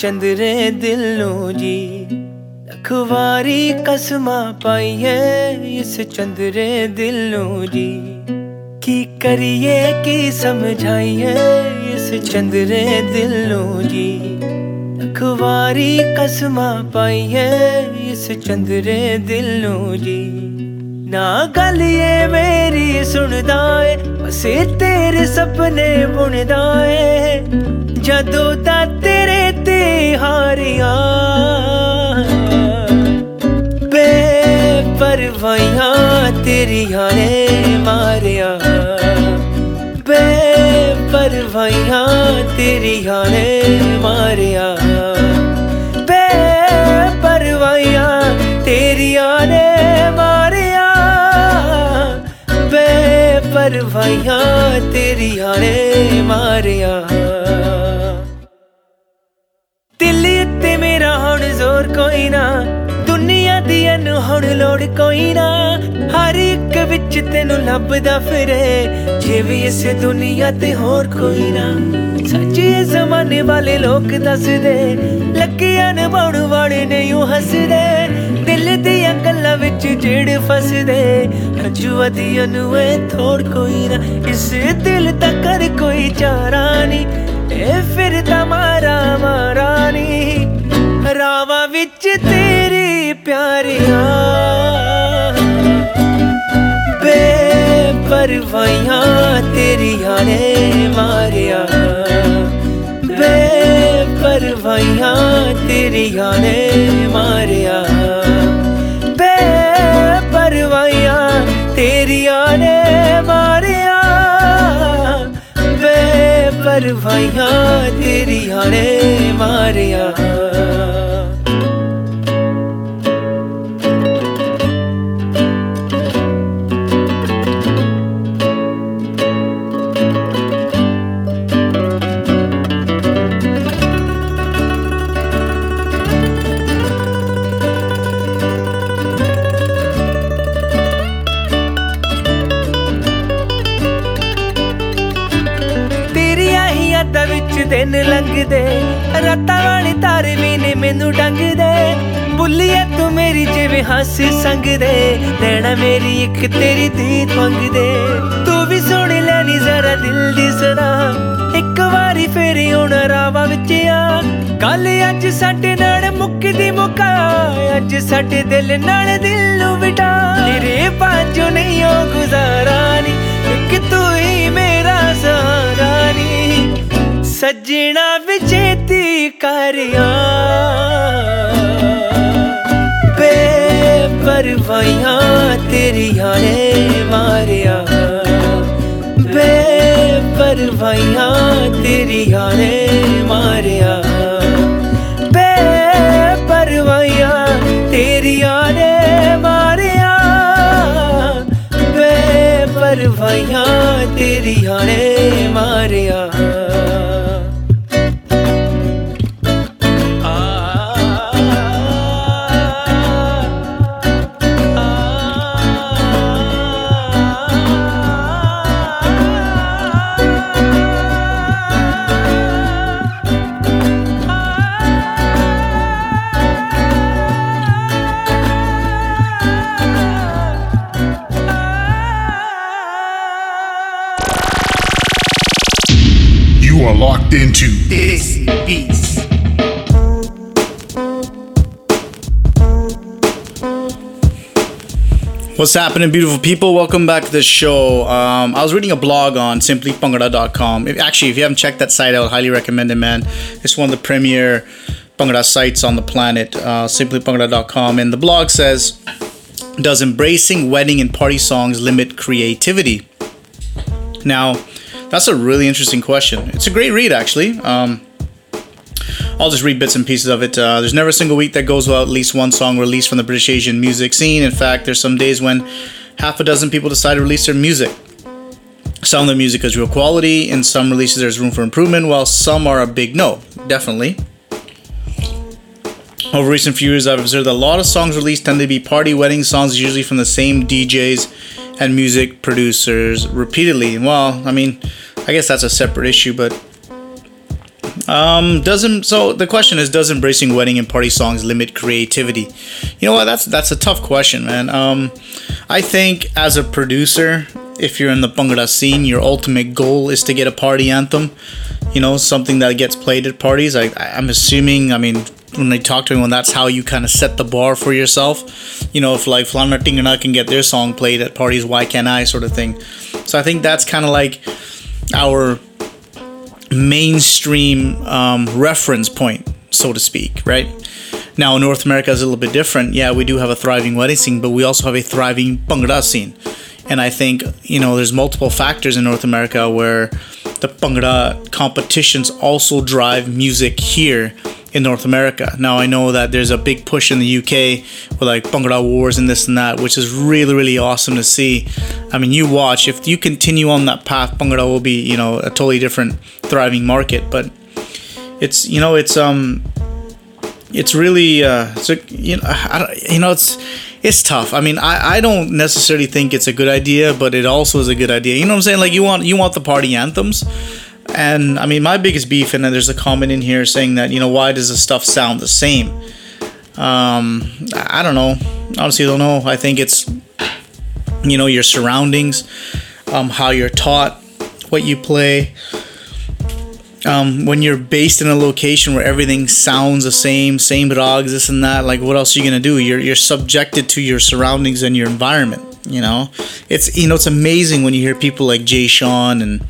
[0.00, 2.06] चंद्रे दिलों जी
[2.68, 7.90] लखवारी कसमा पाई है इस चंद्रे दिलों जी।
[8.80, 11.34] की करिए, की समझाइए
[11.94, 12.80] इस चंद्रे
[13.12, 14.08] दिलों जी।
[15.02, 20.22] लखवारी कसमा पाई है इस चंद्रे दिलों जी।
[21.10, 27.44] ना गलिए मेरी सुनदा है बसे तेरे सपने बुनदा है
[28.02, 28.84] जदों दा
[30.16, 30.92] हारिया
[33.92, 35.88] बेपरवाइया
[36.44, 37.30] तेरिया ने
[37.86, 38.50] मारिया
[40.10, 42.02] बेपरवाइया
[42.56, 43.46] तेरिया ने
[43.98, 44.66] मारिया
[46.10, 48.06] बेपरवाइया
[48.64, 49.66] तेरिया ने
[50.10, 50.86] मारिया
[52.74, 54.38] बेपरवाइया
[54.92, 55.76] तेरिया ने
[56.22, 56.94] मारिया।
[61.80, 62.64] ਹੁਣ ਜ਼ੋਰ ਕੋਈ ਨਾ।
[63.06, 65.78] ਦੁਨੀਆ ਦੀ ਨੂੰ ਹੁਣ ਲੋੜ ਕੋਈ ਨਾ।
[66.16, 68.86] ਹਰ ਇੱਕ ਵਿੱਚ ਤੈਨੂੰ ਲੱਭਦਾ ਫਿਰੇ।
[69.20, 71.68] ਜਿਵੇਂ ਇਸ ਦੁਨੀਆ ਤੇ ਹੋਰ ਕੋਈ ਨਾ।
[72.26, 74.98] ਸੱਚੇ ਜ਼ਮਾਨੇ ਵਾਲੇ ਲੋਕ ਦੱਸਦੇ
[75.36, 78.08] ਲੱਗਿਆ ਨਿਭਾਉਣ ਵਾਲੇ ਨਹੀਂ ਉਹ ਹੱਸਦੇ।
[78.44, 81.28] ਦਿਲ ਦੀਆਂ ਗੱਲਾਂ ਵਿੱਚ ਜਿਹੜੇ ਫਸਦੇ।
[81.64, 84.54] ਹੰਝੂਆਂ ਦੀਆਂ ਨੂੰ ਇਹ ਥੋੜ ਕੋਈ ਨਾ। ਇਸ
[84.84, 87.06] ਦਿਲ ਦਾ ਕਰ ਕੋਈ ਚਾਰਾ ਨਹੀਂ
[87.52, 90.60] ਇਹ ਫਿਰਦਾ ਮਾਰਾ ਮਾਰਾ ਨਹੀਂ
[91.14, 94.00] ਰਾਵਾਂ ਵਿੱਚ ਤੇਰੀ ਪਿਆਰਿਆ
[97.02, 99.04] ਬੇਪਰਵਾਹੀਆਂ
[99.54, 100.56] ਤੇਰੀਆਂ ਨੇ
[100.96, 101.58] ਮਾਰਿਆ।
[103.04, 105.14] ਬੇਪਰਵਾਹੀਆਂ
[105.68, 106.70] ਤੇਰੀਆਂ ਨੇ
[107.12, 107.84] ਮਾਰਿਆ।
[109.18, 114.02] ਬੇਪਰਵਾਹੀਆਂ ਤੇਰੀਆਂ ਨੇ ਮਾਰਿਆ।
[115.82, 117.52] ਬੇਪਰਵਾਹੀਆਂ
[118.02, 119.00] ਤੇਰੀਆਂ ਨੇ
[119.34, 120.12] ਮਾਰਿਆ।
[147.90, 148.82] ਦਿਨ ਲੰਘਦੇ
[149.24, 151.94] ਰਾਤਾਂ ਵਾਲੀ ਤਾਰੇ ਵੀ ਨੇ ਮੈਨੂੰ ਡੰਗਦੇ।
[152.30, 157.88] ਬੁੱਲੀਏ ਤੂੰ ਮੇਰੀ ਜਿਵੇਂ ਹਾਸੇ ਸੰਗਦੇ। ਨੈਣਾ ਮੇਰੀ ਇੱਕ ਤੇਰੀ ਦੀਦ ਮੰਗਦੇ।
[158.46, 161.14] ਤੂੰ ਵੀ ਸੁਣ ਲੈਣੀ ਜ਼ਰਾ ਦਿਲ ਦੀ ਸਦਾ
[161.58, 164.22] ਇੱਕ ਵਾਰੀ ਫੇਰ ਹੁਣ ਰਾਵਾਂ ਵਿੱਚ ਆ।
[164.60, 167.10] ਕੱਲ ਅੱਜ ਸਾਡੇ ਨਾਲ ਮੁੱਕਦੀ ਮੁਕਾ।
[167.76, 173.14] ਅੱਜ ਸਾਡੇ ਦਿਲ ਨਾਲ ਦਿਲ ਨੂੰ ਵਿਟਾ। ਤੇਰੇ ਬਾਝੋਂ ਨਹੀਂ ਉਹ ਗੁਜ਼ਾਰਾ ਨੀ।
[173.52, 175.59] ਇੱਕ ਤੂੰ ਹੀ ਮੇਰਾ ਸਹਾਰਾ ਨੀ
[177.50, 180.04] ਸੱਜਣਾ ਵਿਚੇਤੀ ਕਰਿਆ।
[183.18, 185.20] ਬੇਪਰਵਾਹੀਆਂ
[185.70, 186.74] ਤੇਰੀਆਂ ਨੇ
[187.04, 187.86] ਮਾਰਿਆ।
[189.20, 191.30] ਬੇਪਰਵਾਹੀਆਂ
[191.82, 192.88] ਤੇਰੀਆਂ ਨੇ
[193.24, 194.02] ਮਾਰਿਆ।
[195.34, 197.46] ਬੇਪਰਵਾਹੀਆਂ
[197.90, 200.18] ਤੇਰੀਆਂ ਨੇ ਮਾਰਿਆ।
[201.96, 203.66] ਬੇਪਰਵਾਹੀਆਂ
[204.16, 206.30] ਤੇਰੀਆਂ ਨੇ ਮਾਰਿਆ।
[245.60, 246.74] What's happening, beautiful people?
[246.74, 248.08] Welcome back to the show.
[248.08, 250.88] Um, I was reading a blog on simplybhangra.com.
[250.88, 253.24] Actually, if you haven't checked that site, would highly recommend it, man.
[253.62, 254.66] It's one of the premier
[255.18, 257.98] Bhangra sites on the planet, uh, simplybhangra.com.
[257.98, 259.04] And the blog says,
[259.76, 263.06] Does embracing wedding and party songs limit creativity?
[264.24, 264.54] Now,
[265.10, 266.48] that's a really interesting question.
[266.54, 267.58] It's a great read, actually.
[267.58, 268.00] Um,
[269.38, 270.58] I'll just read bits and pieces of it.
[270.58, 273.18] Uh, there's never a single week that goes without at least one song released from
[273.18, 274.42] the British Asian music scene.
[274.42, 275.66] In fact, there's some days when
[276.18, 277.90] half a dozen people decide to release their music.
[279.02, 282.26] Some of the music is real quality, and some releases there's room for improvement, while
[282.26, 284.16] some are a big no, definitely.
[286.32, 288.78] Over recent few years, I've observed that a lot of songs released tend to be
[288.78, 293.98] party wedding songs, usually from the same DJs and music producers repeatedly.
[293.98, 294.80] Well, I mean,
[295.26, 296.52] I guess that's a separate issue, but
[298.08, 302.48] Um, doesn't so the question is does embracing wedding and party songs limit creativity?
[302.98, 303.24] You know what?
[303.24, 304.68] That's that's a tough question, man.
[304.70, 305.12] Um,
[305.68, 307.46] I think as a producer,
[307.78, 311.30] if you're in the Bhangra scene, your ultimate goal is to get a party anthem.
[311.92, 313.76] You know, something that gets played at parties.
[313.76, 314.92] I, I I'm assuming.
[314.92, 315.24] I mean,
[315.56, 318.88] when they talk to anyone, that's how you kind of set the bar for yourself.
[318.94, 322.08] You know, if like Flana Tingana can get their song played at parties, why can't
[322.08, 322.24] I?
[322.24, 322.80] Sort of thing.
[323.26, 324.40] So I think that's kind of like
[325.14, 325.58] our
[326.70, 330.68] mainstream um, reference point, so to speak, right?
[331.36, 332.94] Now, North America is a little bit different.
[332.94, 336.02] Yeah, we do have a thriving wedding scene, but we also have a thriving Bhangra
[336.02, 336.34] scene.
[336.88, 340.08] And I think, you know, there's multiple factors in North America where
[340.60, 344.34] the Bhangra competitions also drive music here
[344.72, 345.56] in North America.
[345.58, 347.84] Now, I know that there's a big push in the UK
[348.18, 351.66] with like Bhangra Wars and this and that, which is really, really awesome to see.
[352.12, 355.38] I mean, you watch, if you continue on that path, Bhangra will be, you know,
[355.38, 357.30] a totally different thriving market.
[357.30, 357.50] But
[358.40, 359.62] it's, you know, it's, um,
[360.72, 363.58] it's really uh it's a, you know I you know it's
[364.02, 367.44] it's tough i mean I, I don't necessarily think it's a good idea but it
[367.44, 369.54] also is a good idea you know what i'm saying like you want you want
[369.54, 370.44] the party anthems
[371.14, 374.10] and i mean my biggest beef and then there's a comment in here saying that
[374.10, 375.88] you know why does the stuff sound the same
[376.76, 377.42] um
[377.74, 378.34] i don't know
[378.78, 380.08] honestly I don't know i think it's
[381.24, 382.48] you know your surroundings
[383.12, 384.22] um how you're taught
[384.70, 385.54] what you play
[387.06, 391.48] um, when you're based in a location where everything sounds the same, same dogs, this
[391.48, 392.78] and that, like what else are you gonna do?
[392.78, 395.78] You're you're subjected to your surroundings and your environment.
[395.88, 396.28] You know,
[396.68, 399.60] it's you know it's amazing when you hear people like Jay Sean and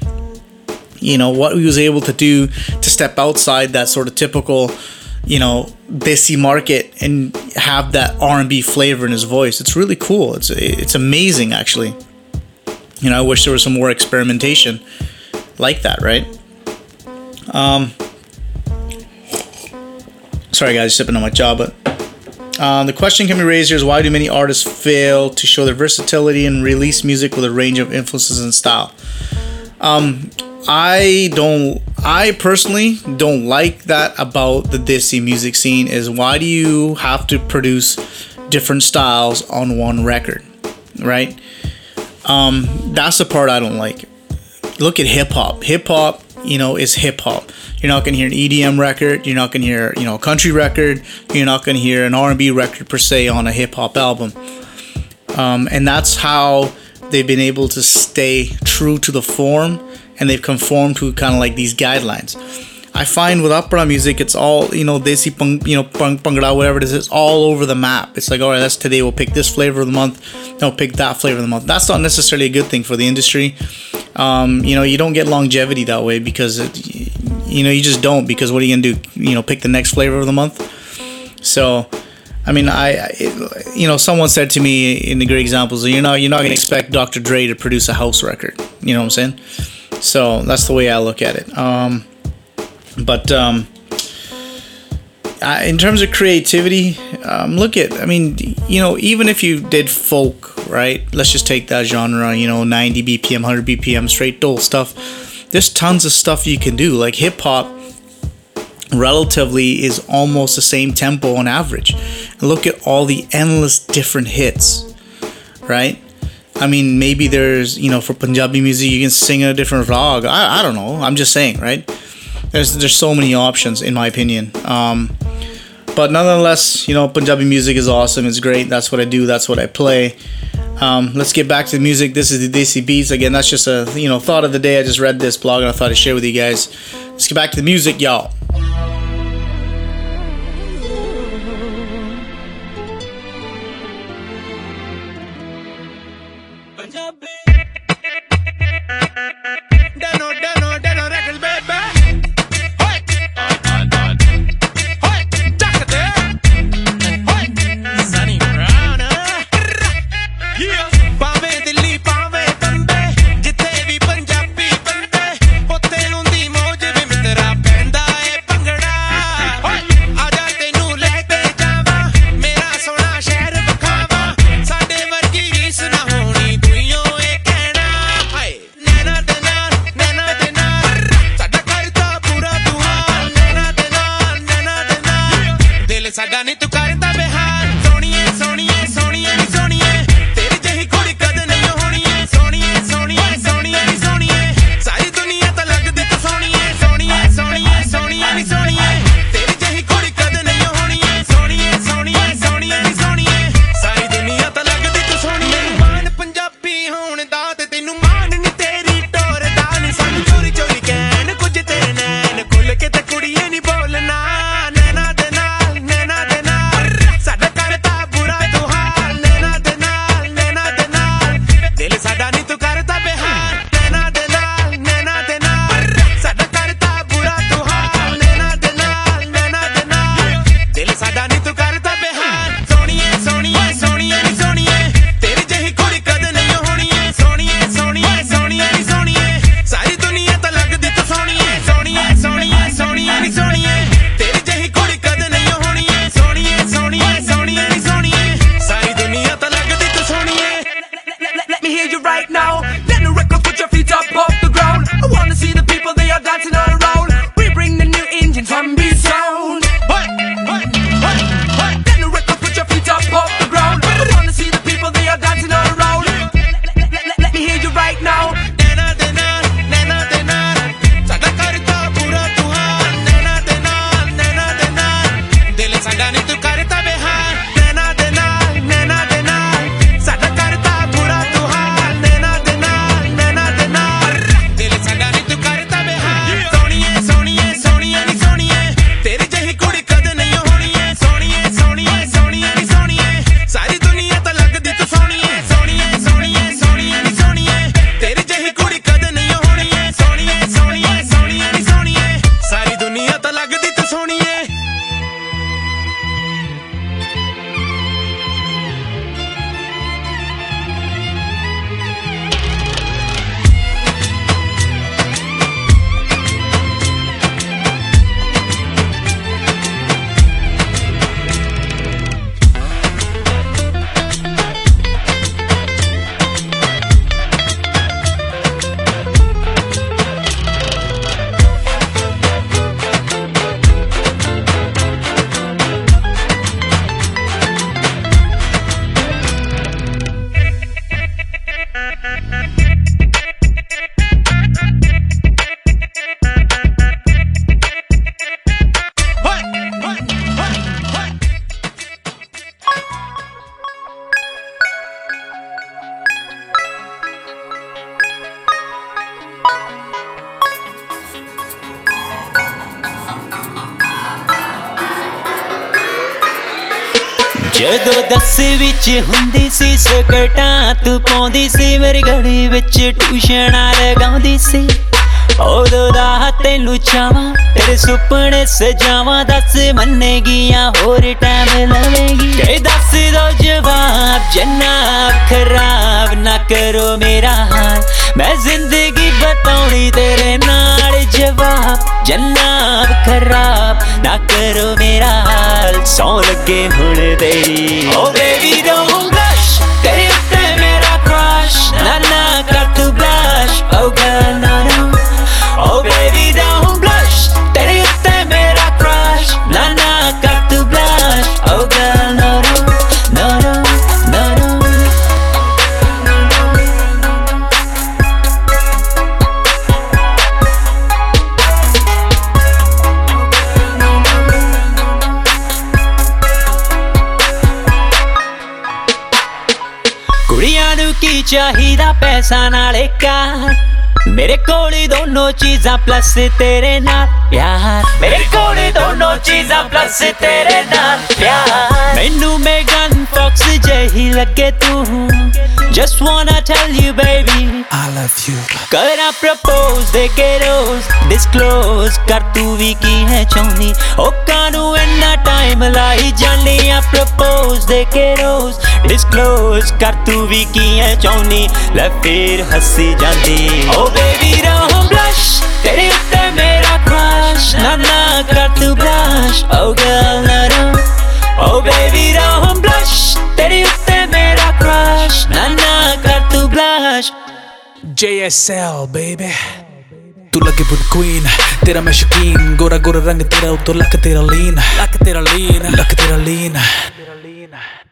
[1.01, 4.70] you know what he was able to do to step outside that sort of typical
[5.24, 9.60] you know desi market and have that R&B flavor in his voice.
[9.60, 10.35] It's really cool.
[10.35, 11.94] It's it's amazing actually.
[13.01, 14.81] You know, I wish there was some more experimentation
[15.59, 16.27] like that, right?
[17.52, 17.93] Um,
[20.52, 21.74] sorry, guys, sipping on my jaw, but
[22.60, 25.64] um, the question can be raised here is why do many artists fail to show
[25.64, 28.93] their versatility and release music with a range of influences and style?
[29.81, 30.31] Um,
[30.69, 31.82] I don't.
[32.03, 35.89] I personally don't like that about the Desi music scene.
[35.89, 37.97] Is why do you have to produce
[38.49, 40.45] different styles on one record,
[40.99, 41.39] right?
[42.24, 44.05] Um, that's the part I don't like.
[44.78, 45.62] Look at hip hop.
[45.62, 47.51] Hip hop, you know, is hip hop.
[47.78, 49.27] You're not gonna hear an EDM record.
[49.27, 51.03] You're not gonna hear, you know, a country record.
[51.32, 54.32] You're not gonna hear an R&B record per se on a hip hop album.
[55.37, 56.73] Um, and that's how
[57.11, 59.81] they've been able to stay true to the form,
[60.20, 62.36] and they've conformed to kind of like these guidelines.
[62.94, 66.55] I find with opera music, it's all you know, desi pang, you know, pang, pangra,
[66.55, 66.92] whatever it is.
[66.92, 68.16] It's all over the map.
[68.16, 69.01] It's like, all right, that's today.
[69.01, 70.20] We'll pick this flavor of the month.
[70.60, 71.64] No, pick that flavor of the month.
[71.64, 73.55] That's not necessarily a good thing for the industry.
[74.16, 77.06] Um, you know, you don't get longevity that way because it,
[77.47, 78.26] you know you just don't.
[78.26, 79.01] Because what are you gonna do?
[79.14, 80.60] You know, pick the next flavor of the month.
[81.42, 81.88] So,
[82.44, 83.12] I mean, I, I
[83.74, 86.51] you know, someone said to me in the great examples, you know, you're not gonna
[86.51, 87.20] expect Dr.
[87.20, 88.60] Dre to produce a house record.
[88.80, 89.40] You know what I'm saying?
[90.01, 91.56] So that's the way I look at it.
[91.56, 92.05] Um,
[93.05, 93.66] but um,
[95.43, 98.36] I, in terms of creativity, um, look at I mean,
[98.68, 101.02] you know, even if you did folk, right?
[101.14, 102.35] Let's just take that genre.
[102.35, 105.51] You know, 90 BPM, 100 BPM, straight dhol stuff.
[105.51, 106.94] There's tons of stuff you can do.
[106.94, 107.70] Like hip hop,
[108.93, 111.94] relatively is almost the same tempo on average.
[112.40, 114.94] Look at all the endless different hits,
[115.62, 115.98] right?
[116.61, 120.24] I mean, maybe there's, you know, for Punjabi music, you can sing a different rag.
[120.24, 120.97] I, I don't know.
[120.97, 121.87] I'm just saying, right?
[122.51, 124.51] There's there's so many options, in my opinion.
[124.65, 125.16] Um,
[125.97, 128.27] but nonetheless, you know, Punjabi music is awesome.
[128.27, 128.69] It's great.
[128.69, 129.27] That's what I do.
[129.27, 130.16] That's what I play.
[130.81, 132.15] Um, let's get back to the music.
[132.15, 133.11] This is the Desi Beats.
[133.11, 134.81] Again, that's just a you know thought of the day.
[134.81, 136.69] I just read this blog and I thought I'd share with you guys.
[137.07, 138.32] Let's get back to the music, y'all.
[231.20, 231.69] Danito Calle.
[368.91, 374.69] ਵਿੱਚ ਹੁੰਦੀ ਸੀ ਸਕਟਾਂ ਤੂੰ ਪਾਉਂਦੀ ਸੀ ਮੇਰੀ ਗਲੀ ਵਿੱਚ ਟਿਊਸ਼ਨਾਂ ਲਗਾਉਂਦੀ ਸੀ।
[375.41, 383.31] ਉਦੋਂ ਦਾ ਤੈਨੂੰ ਚਾਵਾਂ ਤੇਰੇ ਸੁਪਨੇ ਸਜਾਵਾਂ, ਦੱਸ ਮੰਨੇਗੀਆਂ, ਹੋਰ ਟਾਈਮ ਲਵੇਂਗੀ। ਤੇ ਦੱਸ ਦੋ
[383.45, 387.83] ਜਵਾਬ, ਜਨਾਬ ਖਰਾਬ ਨਾ ਕਰੋ ਮੇਰਾ ਹਾਲ।
[388.17, 396.99] ਮੈਂ ਜ਼ਿੰਦਗੀ ਬਤਾਉਣੀ ਤੇਰੇ ਨਾਲ ਜਵਾਬ। जन्नाब खराब ना करो मेरा हाल। सौ लगे हुन
[397.20, 397.66] तेरी
[397.97, 398.78] ओ बेबी रो
[431.30, 433.53] ਚਾਹੀਦਾ ਪੈਸਾ ਨਾਲੇ ਕਾਰ
[434.07, 439.99] ਮੇਰੇ ਕੋਲ ਹੀ ਦੋਨੋਂ ਚੀਜ਼ਾਂ ਪਲੱਸ ਤੇਰੇ ਨਾਲ ਪਿਆਰ ਮੇਰੇ ਕੋਲ ਹੀ ਦੋਨੋਂ ਚੀਜ਼ਾਂ ਪਲੱਸ
[440.19, 444.86] ਤੇਰੇ ਨਾਲ ਪਿਆਰ ਮੈਨੂੰ ਮੈਗਨ ਫੌਕਸ ਜਹੀ ਲੱਗੇ ਤੂੰ
[445.72, 448.36] Just wanna tell you baby I love you
[448.72, 453.70] करना propose देखे rose, disclose Kar tu vi ki hai chauni,
[454.05, 456.56] o कानू enna time lai jani.
[456.70, 461.42] आ propose देखे rose, disclose Kar tu vi ki hai chauni,
[461.78, 463.38] ले fir hasi jandi.
[463.76, 465.24] Oh baby, रहो blush
[465.62, 467.98] tere utte mera crush Na na,
[468.34, 470.62] kar tu blush oh girl na na.
[471.48, 472.98] Oh baby, रहो blush
[473.36, 475.60] tere utte mera crush Na na.
[478.01, 479.28] JSL baby.
[480.32, 481.24] तू लगे बुन queen
[481.64, 485.93] तेरा मैं शकीन गोरा गोरा रंग तेरा उतो लक तेरा लीन लक तेरा लीन लक
[486.01, 486.56] तेरा लीन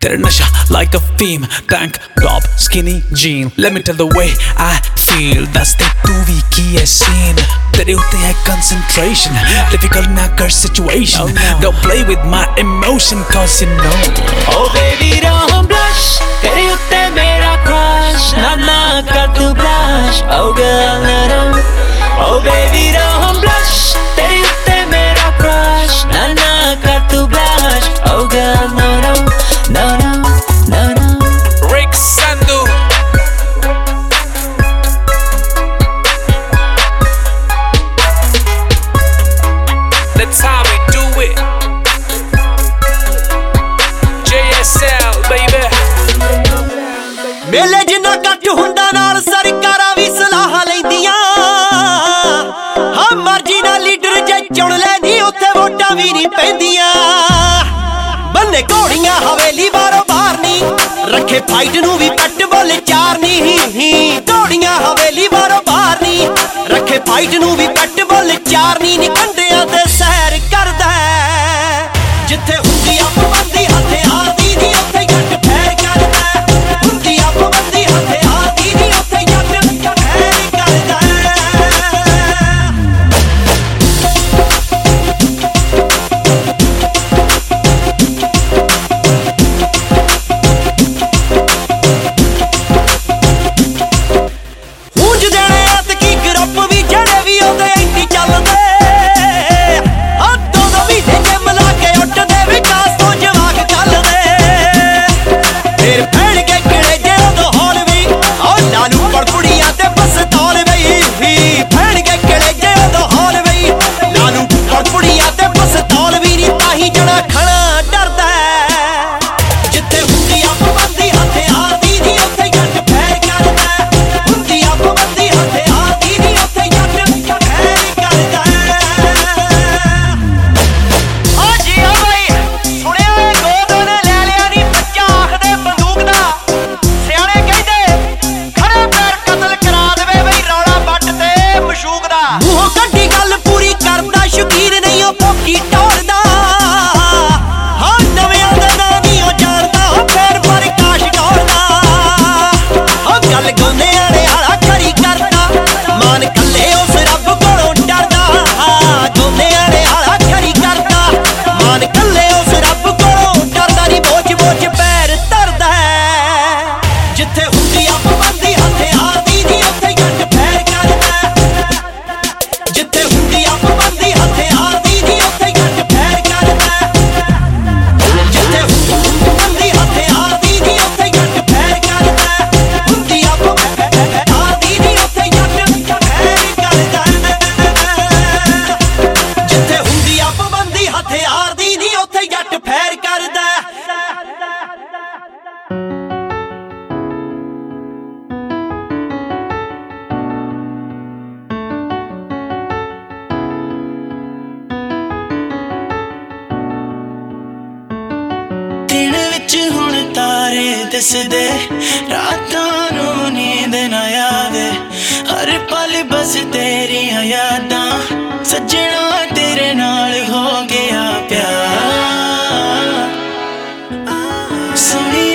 [0.00, 1.44] तेरा नशा like a theme.
[1.72, 3.52] Tank top skinny jean.
[3.58, 5.44] Let me tell the way I feel.
[5.56, 7.44] That's the two भी की scene
[7.76, 9.38] तेरे उते है concentration
[9.74, 11.36] difficult ना कर situation.
[11.36, 13.96] Oh, don't play with my emotion cause you know.
[14.56, 16.08] Oh baby don't blush.
[16.42, 17.27] तेरे उते
[18.18, 20.22] blush, not knock, got to blush.
[20.30, 21.54] Oh girl, let him.
[22.18, 23.94] Oh baby, don't blush.
[24.16, 24.47] That is
[56.08, 56.92] ਵੋਟਾਂ ਵੀ ਨਹੀਂ ਪੈਂਦੀਆਂ।
[58.34, 60.62] ਬੰਨੇ ਘੋੜੀਆਂ ਹਵੇਲੀ ਬਾਰੋ ਬਾਹਰ ਨਹੀਂ
[61.12, 66.28] ਰੱਖੇ ਫਾਈਟ ਨੂੰ ਵੀ ਕੱਟ ਬੋਲ ਚਾਰ ਨਹੀਂ ਘੋੜੀਆਂ ਹਵੇਲੀ ਬਾਰੋ ਬਾਹਰ ਨਹੀਂ
[66.70, 69.87] ਰੱਖੇ ਫਾਈਟ ਨੂੰ ਵੀ ਕੱਟ ਬੋਲ ਚਾਰ ਨਹੀਂ ਨੀ ਕੰਡਿਆਂ ਤੇ
[210.98, 211.48] ਦਿਸਦੇ,
[212.10, 214.64] ਰਾਤਾਂ ਨੂੰ ਨੀਂਦ ਨਾ ਆਵੇ।
[215.28, 218.00] ਹਰ ਪਲ ਬਸ ਤੇਰੀਆਂ ਯਾਦਾਂ,
[218.44, 222.86] ਸੱਜਣਾ ਤੇਰੇ ਨਾਲ ਹੋ ਗਿਆ ਪਿਆਰ।
[224.76, 225.27] ਸੁਣੀਏ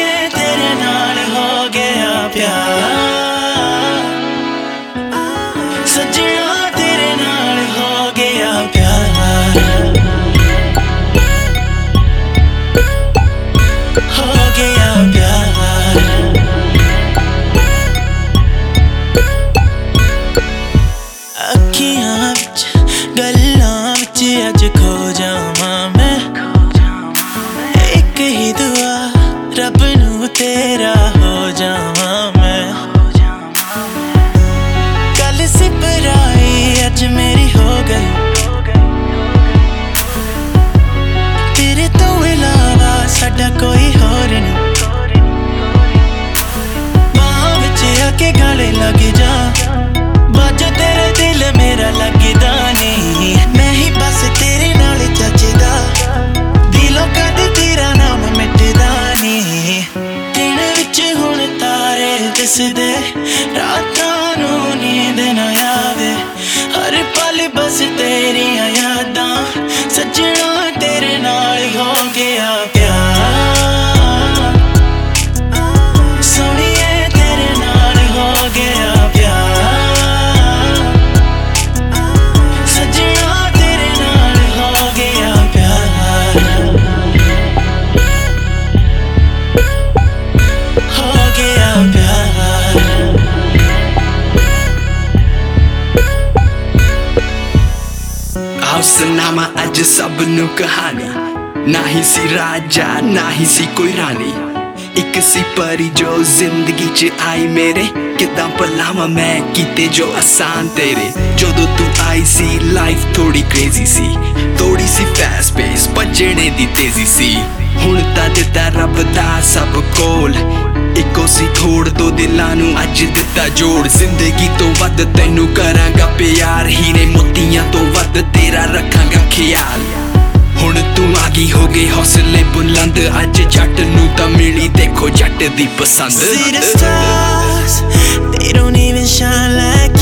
[101.96, 104.34] ਨਾ ਸੀ ਰਾਜਾ ਨਾ ਹੀ ਸੀ ਕੋਈ ਰਾਣੀ।
[104.96, 107.84] ਇੱਕ ਸੀ ਪਰੀ ਜੋ ਜ਼ਿੰਦਗੀ 'ਚ ਆਈ ਮੇਰੇ।
[108.20, 114.18] ਕਿਦਾਂ ਪਲਾਵਾਂ ਮੈਂ ਕੀਤੇ ਜੋ ਆਸਾਨ ਤੇਰੇ। ਜਦੋਂ ਤੂੰ ਆਈ ਸੀ ਲਾਈਫ ਥੋੜੀ ਕ੍ਰੇਜ਼ੀ ਸੀ।
[114.60, 117.36] ਥੋੜੀ ਸੀ ਫਾਸਟ ਪੇਸ ਭੱਜਣੇ ਦੀ ਤੇਜ਼ੀ ਸੀ।
[117.78, 120.36] ਹੁਣ ਤਾਂ ਦਿੱਤਾ ਰੱਬ ਦਾ ਸਭ ਕੋਲ।
[120.98, 126.68] ਇੱਕੋ ਸੀ ਥੋੜ ਦੋ ਦਿਲਾਂ ਨੂੰ ਅੱਜ ਦਿੱਤਾ ਜੋੜ। ਜ਼ਿੰਦਗੀ ਤੋਂ ਵੱਧ ਤੈਨੂੰ ਕਰਾਂਗਾ ਪਿਆਰ।
[126.68, 130.03] ਹੀਰੇ ਮੋਤੀਆਂ ਤੋਂ ਵੱਧ ਤੇਰਾ ਰੱਖਾਂਗਾ ਖਿਆਲ।
[130.64, 135.44] ਹੁਣ ਤੂੰ ਆ ਗਈ ਹੋ ਗਈ ਹੌਸਲੇ ਬੁਲੰਦ ਅੱਜ ਜੱਟ ਨੂੰ ਤਾਂ ਮਿਲੀ ਦੇਖੋ ਜੱਟ
[135.58, 137.76] ਦੀ ਪਸੰਦ See the stars,
[138.36, 139.93] they don't even shine like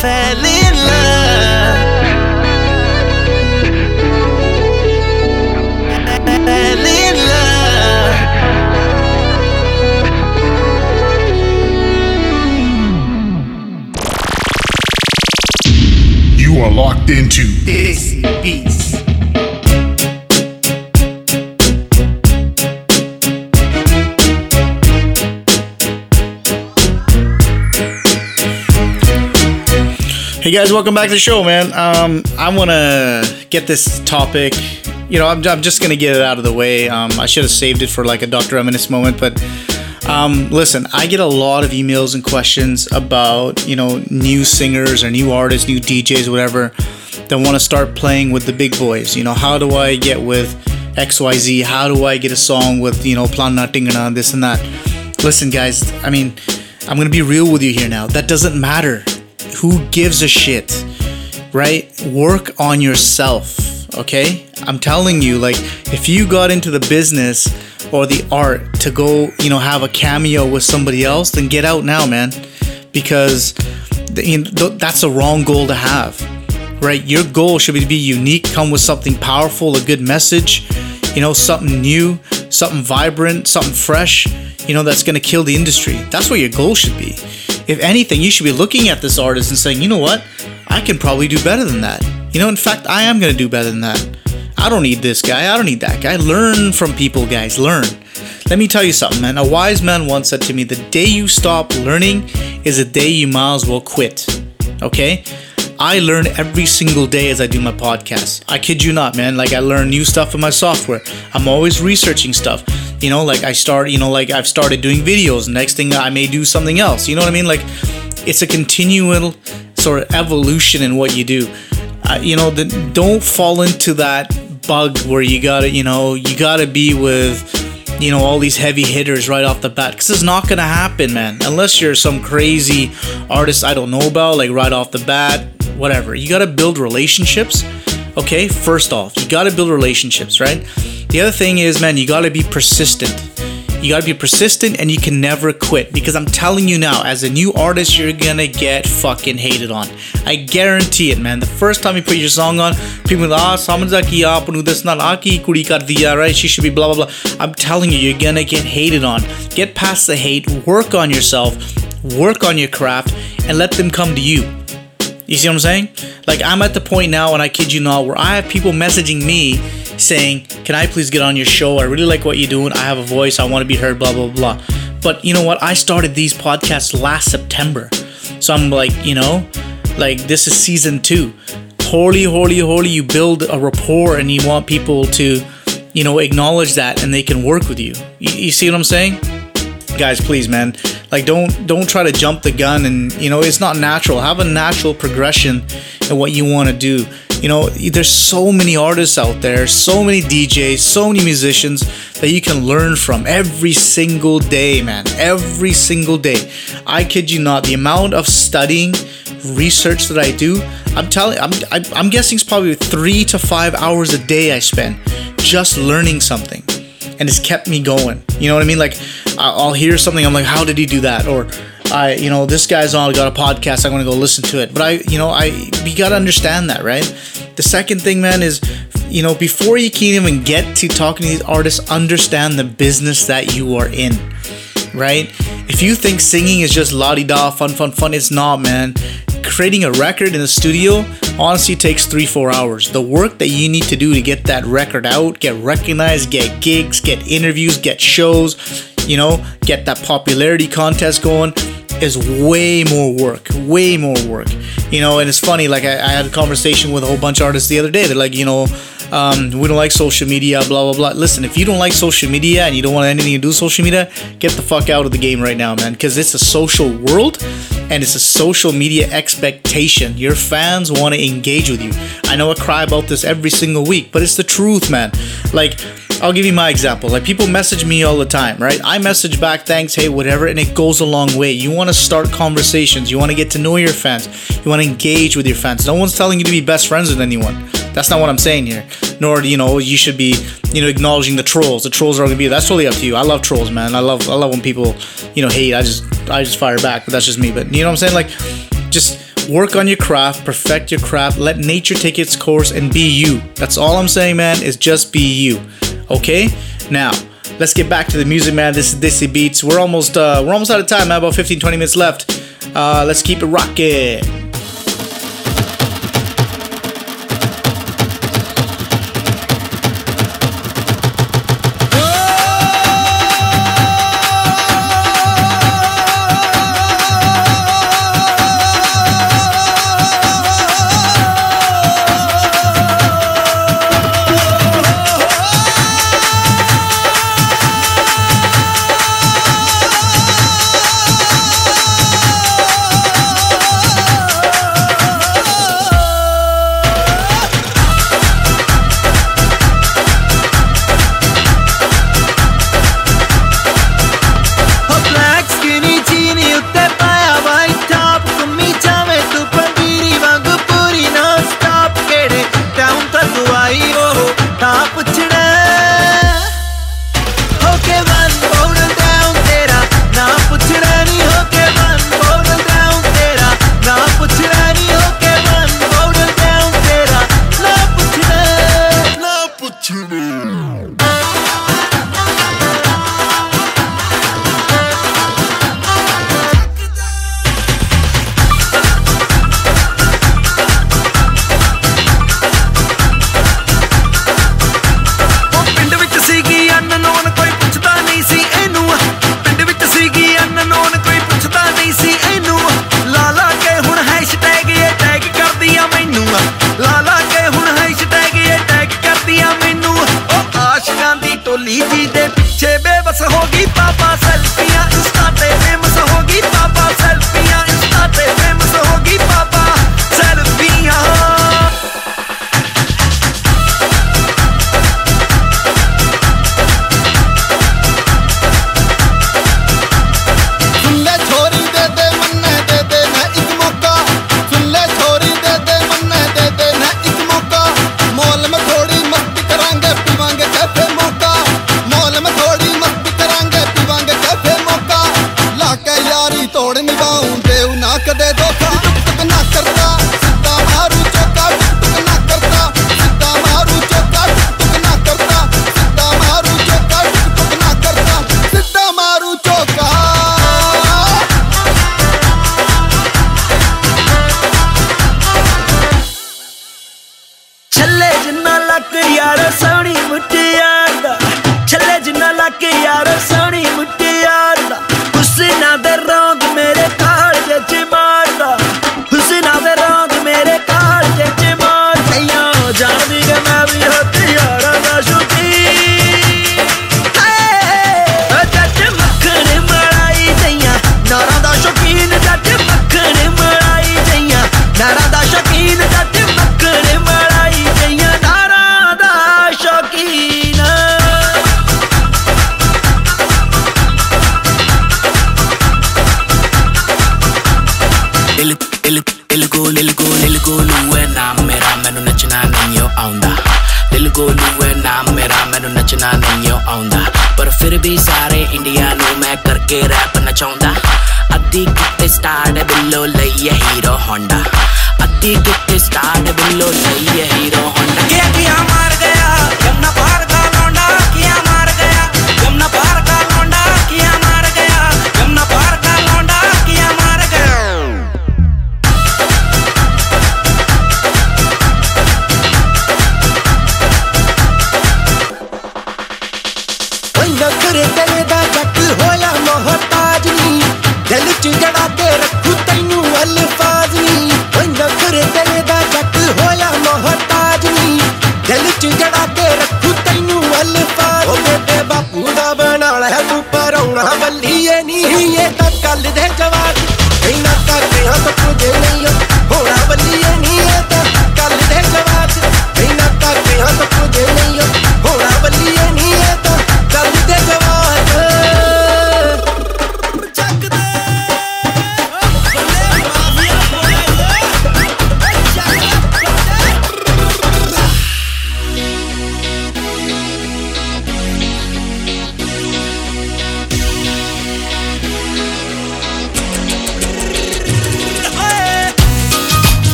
[0.00, 1.90] fell in love.
[6.46, 8.16] fell in love.
[16.38, 18.79] You are locked into Desi Beats.
[30.50, 31.66] Hey guys, welcome back to the show, man.
[31.74, 34.52] Um, I want to get this topic.
[35.08, 36.88] You know, I'm, I'm just gonna get it out of the way.
[36.88, 38.56] Um, I should have saved it for like a Dr.
[38.56, 39.40] Reminisce moment, but
[40.08, 45.04] um, listen, I get a lot of emails and questions about you know new singers
[45.04, 46.70] or new artists, new DJs, whatever,
[47.28, 49.16] that want to start playing with the big boys.
[49.16, 50.52] You know, how do I get with
[50.96, 51.62] XYZ?
[51.62, 54.58] How do I get a song with you know Plan Natingana, this and that?
[55.22, 55.92] Listen, guys.
[56.02, 56.34] I mean,
[56.88, 58.08] I'm gonna be real with you here now.
[58.08, 59.04] That doesn't matter.
[59.58, 60.84] Who gives a shit?
[61.52, 61.90] Right?
[62.06, 63.94] Work on yourself.
[63.96, 64.46] Okay?
[64.62, 65.56] I'm telling you, like,
[65.92, 67.48] if you got into the business
[67.92, 71.64] or the art to go, you know, have a cameo with somebody else, then get
[71.64, 72.30] out now, man.
[72.92, 73.52] Because
[74.12, 76.20] that's the wrong goal to have.
[76.82, 77.04] Right?
[77.04, 80.66] Your goal should be to be unique, come with something powerful, a good message,
[81.14, 82.18] you know, something new,
[82.48, 84.26] something vibrant, something fresh,
[84.66, 85.94] you know, that's gonna kill the industry.
[86.10, 87.16] That's what your goal should be.
[87.70, 90.24] If anything, you should be looking at this artist and saying, you know what?
[90.66, 92.04] I can probably do better than that.
[92.34, 94.08] You know, in fact, I am gonna do better than that.
[94.58, 95.54] I don't need this guy.
[95.54, 96.16] I don't need that guy.
[96.16, 97.60] Learn from people, guys.
[97.60, 97.84] Learn.
[98.48, 99.38] Let me tell you something, man.
[99.38, 102.28] A wise man once said to me, the day you stop learning
[102.64, 104.26] is the day you might as well quit.
[104.82, 105.22] Okay?
[105.82, 108.44] I learn every single day as I do my podcast.
[108.48, 109.38] I kid you not, man.
[109.38, 111.00] Like I learn new stuff in my software.
[111.32, 112.62] I'm always researching stuff.
[113.02, 115.48] You know, like I start, you know, like I've started doing videos.
[115.48, 117.08] Next thing I may do something else.
[117.08, 117.46] You know what I mean?
[117.46, 117.62] Like
[118.28, 119.34] it's a continual
[119.74, 121.48] sort of evolution in what you do.
[122.04, 124.28] uh, you know, the, don't fall into that
[124.68, 127.56] bug where you gotta, you know, you gotta be with,
[127.98, 129.92] you know, all these heavy hitters right off the bat.
[129.92, 131.38] Because it's not gonna happen, man.
[131.40, 132.92] Unless you're some crazy
[133.30, 135.46] artist I don't know about, like right off the bat,
[135.80, 136.14] whatever.
[136.14, 137.64] You gotta build relationships.
[138.16, 140.64] Okay, first off, you gotta build relationships, right?
[141.08, 143.14] The other thing is, man, you gotta be persistent.
[143.82, 147.22] You gotta be persistent and you can never quit because I'm telling you now, as
[147.22, 149.88] a new artist, you're gonna get fucking hated on.
[150.26, 151.40] I guarantee it, man.
[151.40, 152.74] The first time you put your song on,
[153.08, 153.56] people are ah,
[156.12, 156.36] right?
[156.36, 157.14] She should be blah blah blah.
[157.40, 159.22] I'm telling you, you're gonna get hated on.
[159.48, 161.56] Get past the hate, work on yourself,
[162.04, 163.14] work on your craft,
[163.46, 164.59] and let them come to you.
[165.30, 165.88] You see what I'm saying?
[166.26, 168.72] Like I'm at the point now, and I kid you not, where I have people
[168.72, 169.58] messaging me
[169.96, 171.78] saying, "Can I please get on your show?
[171.78, 172.72] I really like what you're doing.
[172.72, 173.38] I have a voice.
[173.38, 174.60] I want to be heard." Blah blah blah.
[175.00, 175.62] But you know what?
[175.62, 177.88] I started these podcasts last September,
[178.40, 179.46] so I'm like, you know,
[179.98, 181.32] like this is season two.
[181.82, 182.88] Holy, holy, holy!
[182.88, 185.44] You build a rapport, and you want people to,
[185.92, 187.94] you know, acknowledge that, and they can work with you.
[188.18, 189.20] You, you see what I'm saying?
[189.98, 190.74] Guys please man.
[191.10, 194.20] Like don't don't try to jump the gun and you know it's not natural.
[194.20, 195.64] Have a natural progression
[196.08, 197.06] in what you want to do.
[197.40, 201.80] You know there's so many artists out there so many djs so many musicians
[202.20, 205.04] that you can learn from every single day man.
[205.16, 206.52] Every single day.
[206.86, 208.92] I kid you not the amount of studying
[209.44, 210.60] research that i do
[210.96, 211.50] i'm telling i'm
[211.94, 214.98] i'm guessing it's probably three to five hours a day i spend
[215.38, 216.62] just learning something
[217.20, 218.22] and it's kept me going.
[218.40, 218.78] You know what I mean?
[218.78, 218.98] Like
[219.38, 221.28] I'll hear something, I'm like, how did he do that?
[221.28, 221.46] Or
[221.92, 223.84] I, you know, this guy's on got a podcast.
[223.84, 224.72] I'm gonna go listen to it.
[224.72, 225.50] But I, you know, I
[225.84, 227.04] we gotta understand that, right?
[227.56, 228.60] The second thing, man, is
[229.08, 233.26] you know before you can even get to talking to these artists, understand the business
[233.26, 234.12] that you are in,
[234.94, 235.30] right?
[235.68, 238.94] If you think singing is just la di da, fun, fun, fun, it's not, man.
[239.42, 241.04] Creating a record in the studio
[241.38, 242.90] honestly takes three, four hours.
[242.90, 246.60] The work that you need to do to get that record out, get recognized, get
[246.60, 248.56] gigs, get interviews, get shows,
[249.06, 251.52] you know, get that popularity contest going
[252.02, 254.48] is way more work, way more work.
[254.90, 257.40] You know, and it's funny, like I, I had a conversation with a whole bunch
[257.40, 258.06] of artists the other day.
[258.06, 258.66] They're like, you know,
[259.12, 261.10] um, we don't like social media, blah blah blah.
[261.18, 263.56] Listen, if you don't like social media and you don't want anything to do with
[263.56, 265.92] social media, get the fuck out of the game right now, man.
[265.92, 267.42] Because it's a social world
[267.90, 270.16] and it's a social media expectation.
[270.16, 271.90] Your fans want to engage with you.
[272.24, 275.10] I know I cry about this every single week, but it's the truth, man.
[275.52, 275.80] Like,
[276.22, 277.08] I'll give you my example.
[277.08, 278.78] Like, people message me all the time, right?
[278.84, 281.50] I message back, thanks, hey, whatever, and it goes a long way.
[281.52, 284.28] You want to start conversations, you want to get to know your fans,
[284.64, 285.86] you want to engage with your fans.
[285.86, 287.56] No one's telling you to be best friends with anyone.
[287.92, 288.86] That's not what I'm saying here.
[289.20, 290.34] Nor, you know, you should be,
[290.72, 291.82] you know, acknowledging the trolls.
[291.82, 292.48] The trolls are gonna be.
[292.48, 293.16] That's totally up to you.
[293.16, 293.94] I love trolls, man.
[293.94, 294.94] I love, I love when people,
[295.34, 295.74] you know, hate.
[295.74, 297.04] I just, I just fire back.
[297.04, 297.50] But that's just me.
[297.50, 298.14] But you know what I'm saying?
[298.14, 298.28] Like,
[298.90, 303.08] just work on your craft, perfect your craft, let nature take its course, and be
[303.08, 303.40] you.
[303.56, 304.62] That's all I'm saying, man.
[304.62, 305.60] Is just be you.
[306.10, 306.48] Okay.
[306.90, 307.12] Now.
[307.58, 308.72] Let's get back to the music, man.
[308.72, 309.62] This is Desi Beats.
[309.62, 311.18] We're almost uh, we're almost out of time, man.
[311.18, 312.40] About 15, 20 minutes left.
[312.74, 314.49] Uh, let's keep it rocking.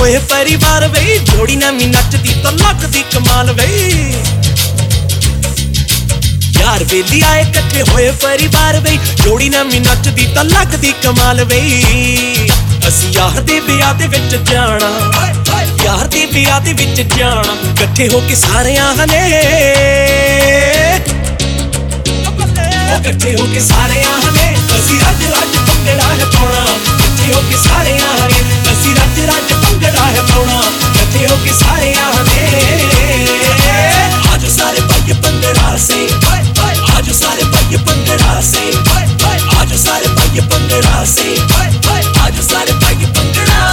[0.00, 3.66] ਓਏ ਪਰਿਵਾਰ ਵੇ, ਜੋੜੀ ਨਵੀਂ ਨੱਚਦੀ ਤਾਂ ਲੱਗਦੀ ਕਮਾਲ ਵੇ।
[6.58, 11.60] ਯਾਰ ਵੇਲੀ ਆਏ ਇਕੱਠੇ ਹੋਏ ਪਰਿਵਾਰ ਵੇ, ਜੋੜੀ ਨਵੀਂ ਨੱਚਦੀ ਤਾਂ ਲੱਗਦੀ ਕਮਾਲ ਵੇ।
[12.88, 14.90] ਅਸੀਂ ਯਾਰ ਦੇ ਵਿਆਹ ਦੇ ਵਿੱਚ ਜਾਣਾ,
[15.84, 19.22] ਯਾਰ ਦੇ ਵਿਆਹ ਦੇ ਵਿੱਚ ਜਾਣਾ, ਇਕੱਠੇ ਹੋ ਕੇ ਸਾਰਿਆਂ ਨੇ।
[22.96, 27.95] ਇਕੱਠੇ ਹੋ ਕੇ ਸਾਰਿਆਂ ਨੇ, ਅਸੀਂ ਅੱਜ ਰੱਜ ਭੰਗੜਾ ਹੈ ਪਾਉਣਾ, ਇਕੱਠੇ ਹੋ ਕੇ ਸਾਰੇ
[31.16, 32.40] बैठे हो कि सारे आने
[34.32, 36.00] आज सारे भाई पंगड़ा से
[36.96, 38.64] आज सारे भाई पंगड़ा से
[39.56, 41.28] आज सारे भाई पंगड़ा से
[42.24, 43.64] आज सारे भाई पंगड़ा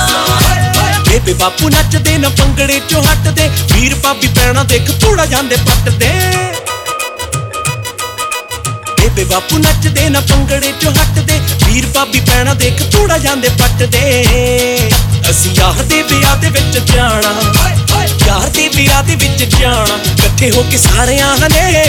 [1.08, 6.10] ਬੇਬੇ ਬਾਪੂ ਨੱਚਦੇ ਨਾ ਪੰਗੜੇ ਚੋਂ ਹਟਦੇ ਵੀਰ ਭਾਬੀ ਪੈਣਾ ਦੇਖ ਥੋੜਾ ਜਾਂਦੇ ਪੱਟਦੇ
[9.16, 14.26] ਬੇਬੇ ਬਾਪੂ ਨੱਚਦੇ, ਨਾ ਪੰਗੜੇ ਚੋਂ ਹਟਦੇ। ਵੀਰ ਭਾਬੀ ਪੈਣਾ ਦੇਖ ਥੋੜਾ ਜਾਂਦੇ ਪੱਟਦੇ।
[15.30, 17.32] ਅਸੀਂ ਯਾਰ ਦੇ ਵਿਆਹ ਦੇ ਵਿੱਚ ਜਾਣਾ।
[18.28, 21.84] ਯਾਰ ਦੇ ਵਿਆਹ ਦੇ ਵਿੱਚ ਜਾਣਾ। ਇਕੱਠੇ ਹੋ ਕੇ ਸਾਰਿਆਂ ਨੇ।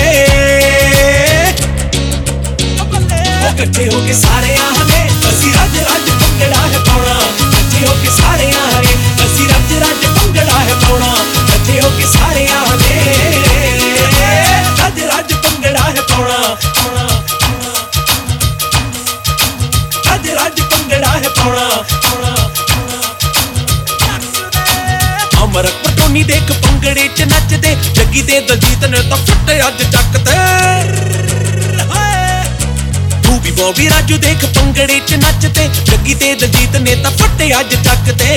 [3.55, 8.83] ਇਕੱਠੇ ਹੋ ਕੇ ਸਾਰਿਆਂ ਨੇ। ਅਸੀਂ ਰੱਜ ਰੱਜ ਪੰਗੜਾ ਹੈ ਪਾਉਣਾ। ਇਕੱਠੇ ਹੋ ਕੇ ਸਾਰਿਆਂ
[8.83, 8.89] ਨੇ।
[9.27, 13.34] ਅਸੀਂ ਰੱਜ ਰੱਜ ਪੰਗੜਾ ਹੈ ਪਾਉਣਾ। ਇਕੱਠੇ ਹੋ ਕੇ ਸਾਰਿਆਂ ਨੇ।
[26.15, 30.37] ਅਮਰ ਪਟੋਨੀ ਦੇਖ ਭੰਗੜੇ ਚ ਨੱਚਦੇ, ਜੱਗੀ ਤੇ ਦਲਜੀਤ ਨੇ ਤਾਂ ਫੁੱਟੇ ਅੱਜ ਚੱਕ ਤੇ
[33.23, 37.75] ਤੂੰ ਵੀ ਬੋਬੀ ਰਾਜੂ ਦੇਖ ਭੰਗੜੇ ਚ ਨੱਚਦੇ, ਜੱਗੀ ਤੇ ਦਲਜੀਤ ਨੇ ਤਾਂ ਫੁੱਟੇ ਅੱਜ
[37.85, 38.29] ਚੱਕ ਤੇ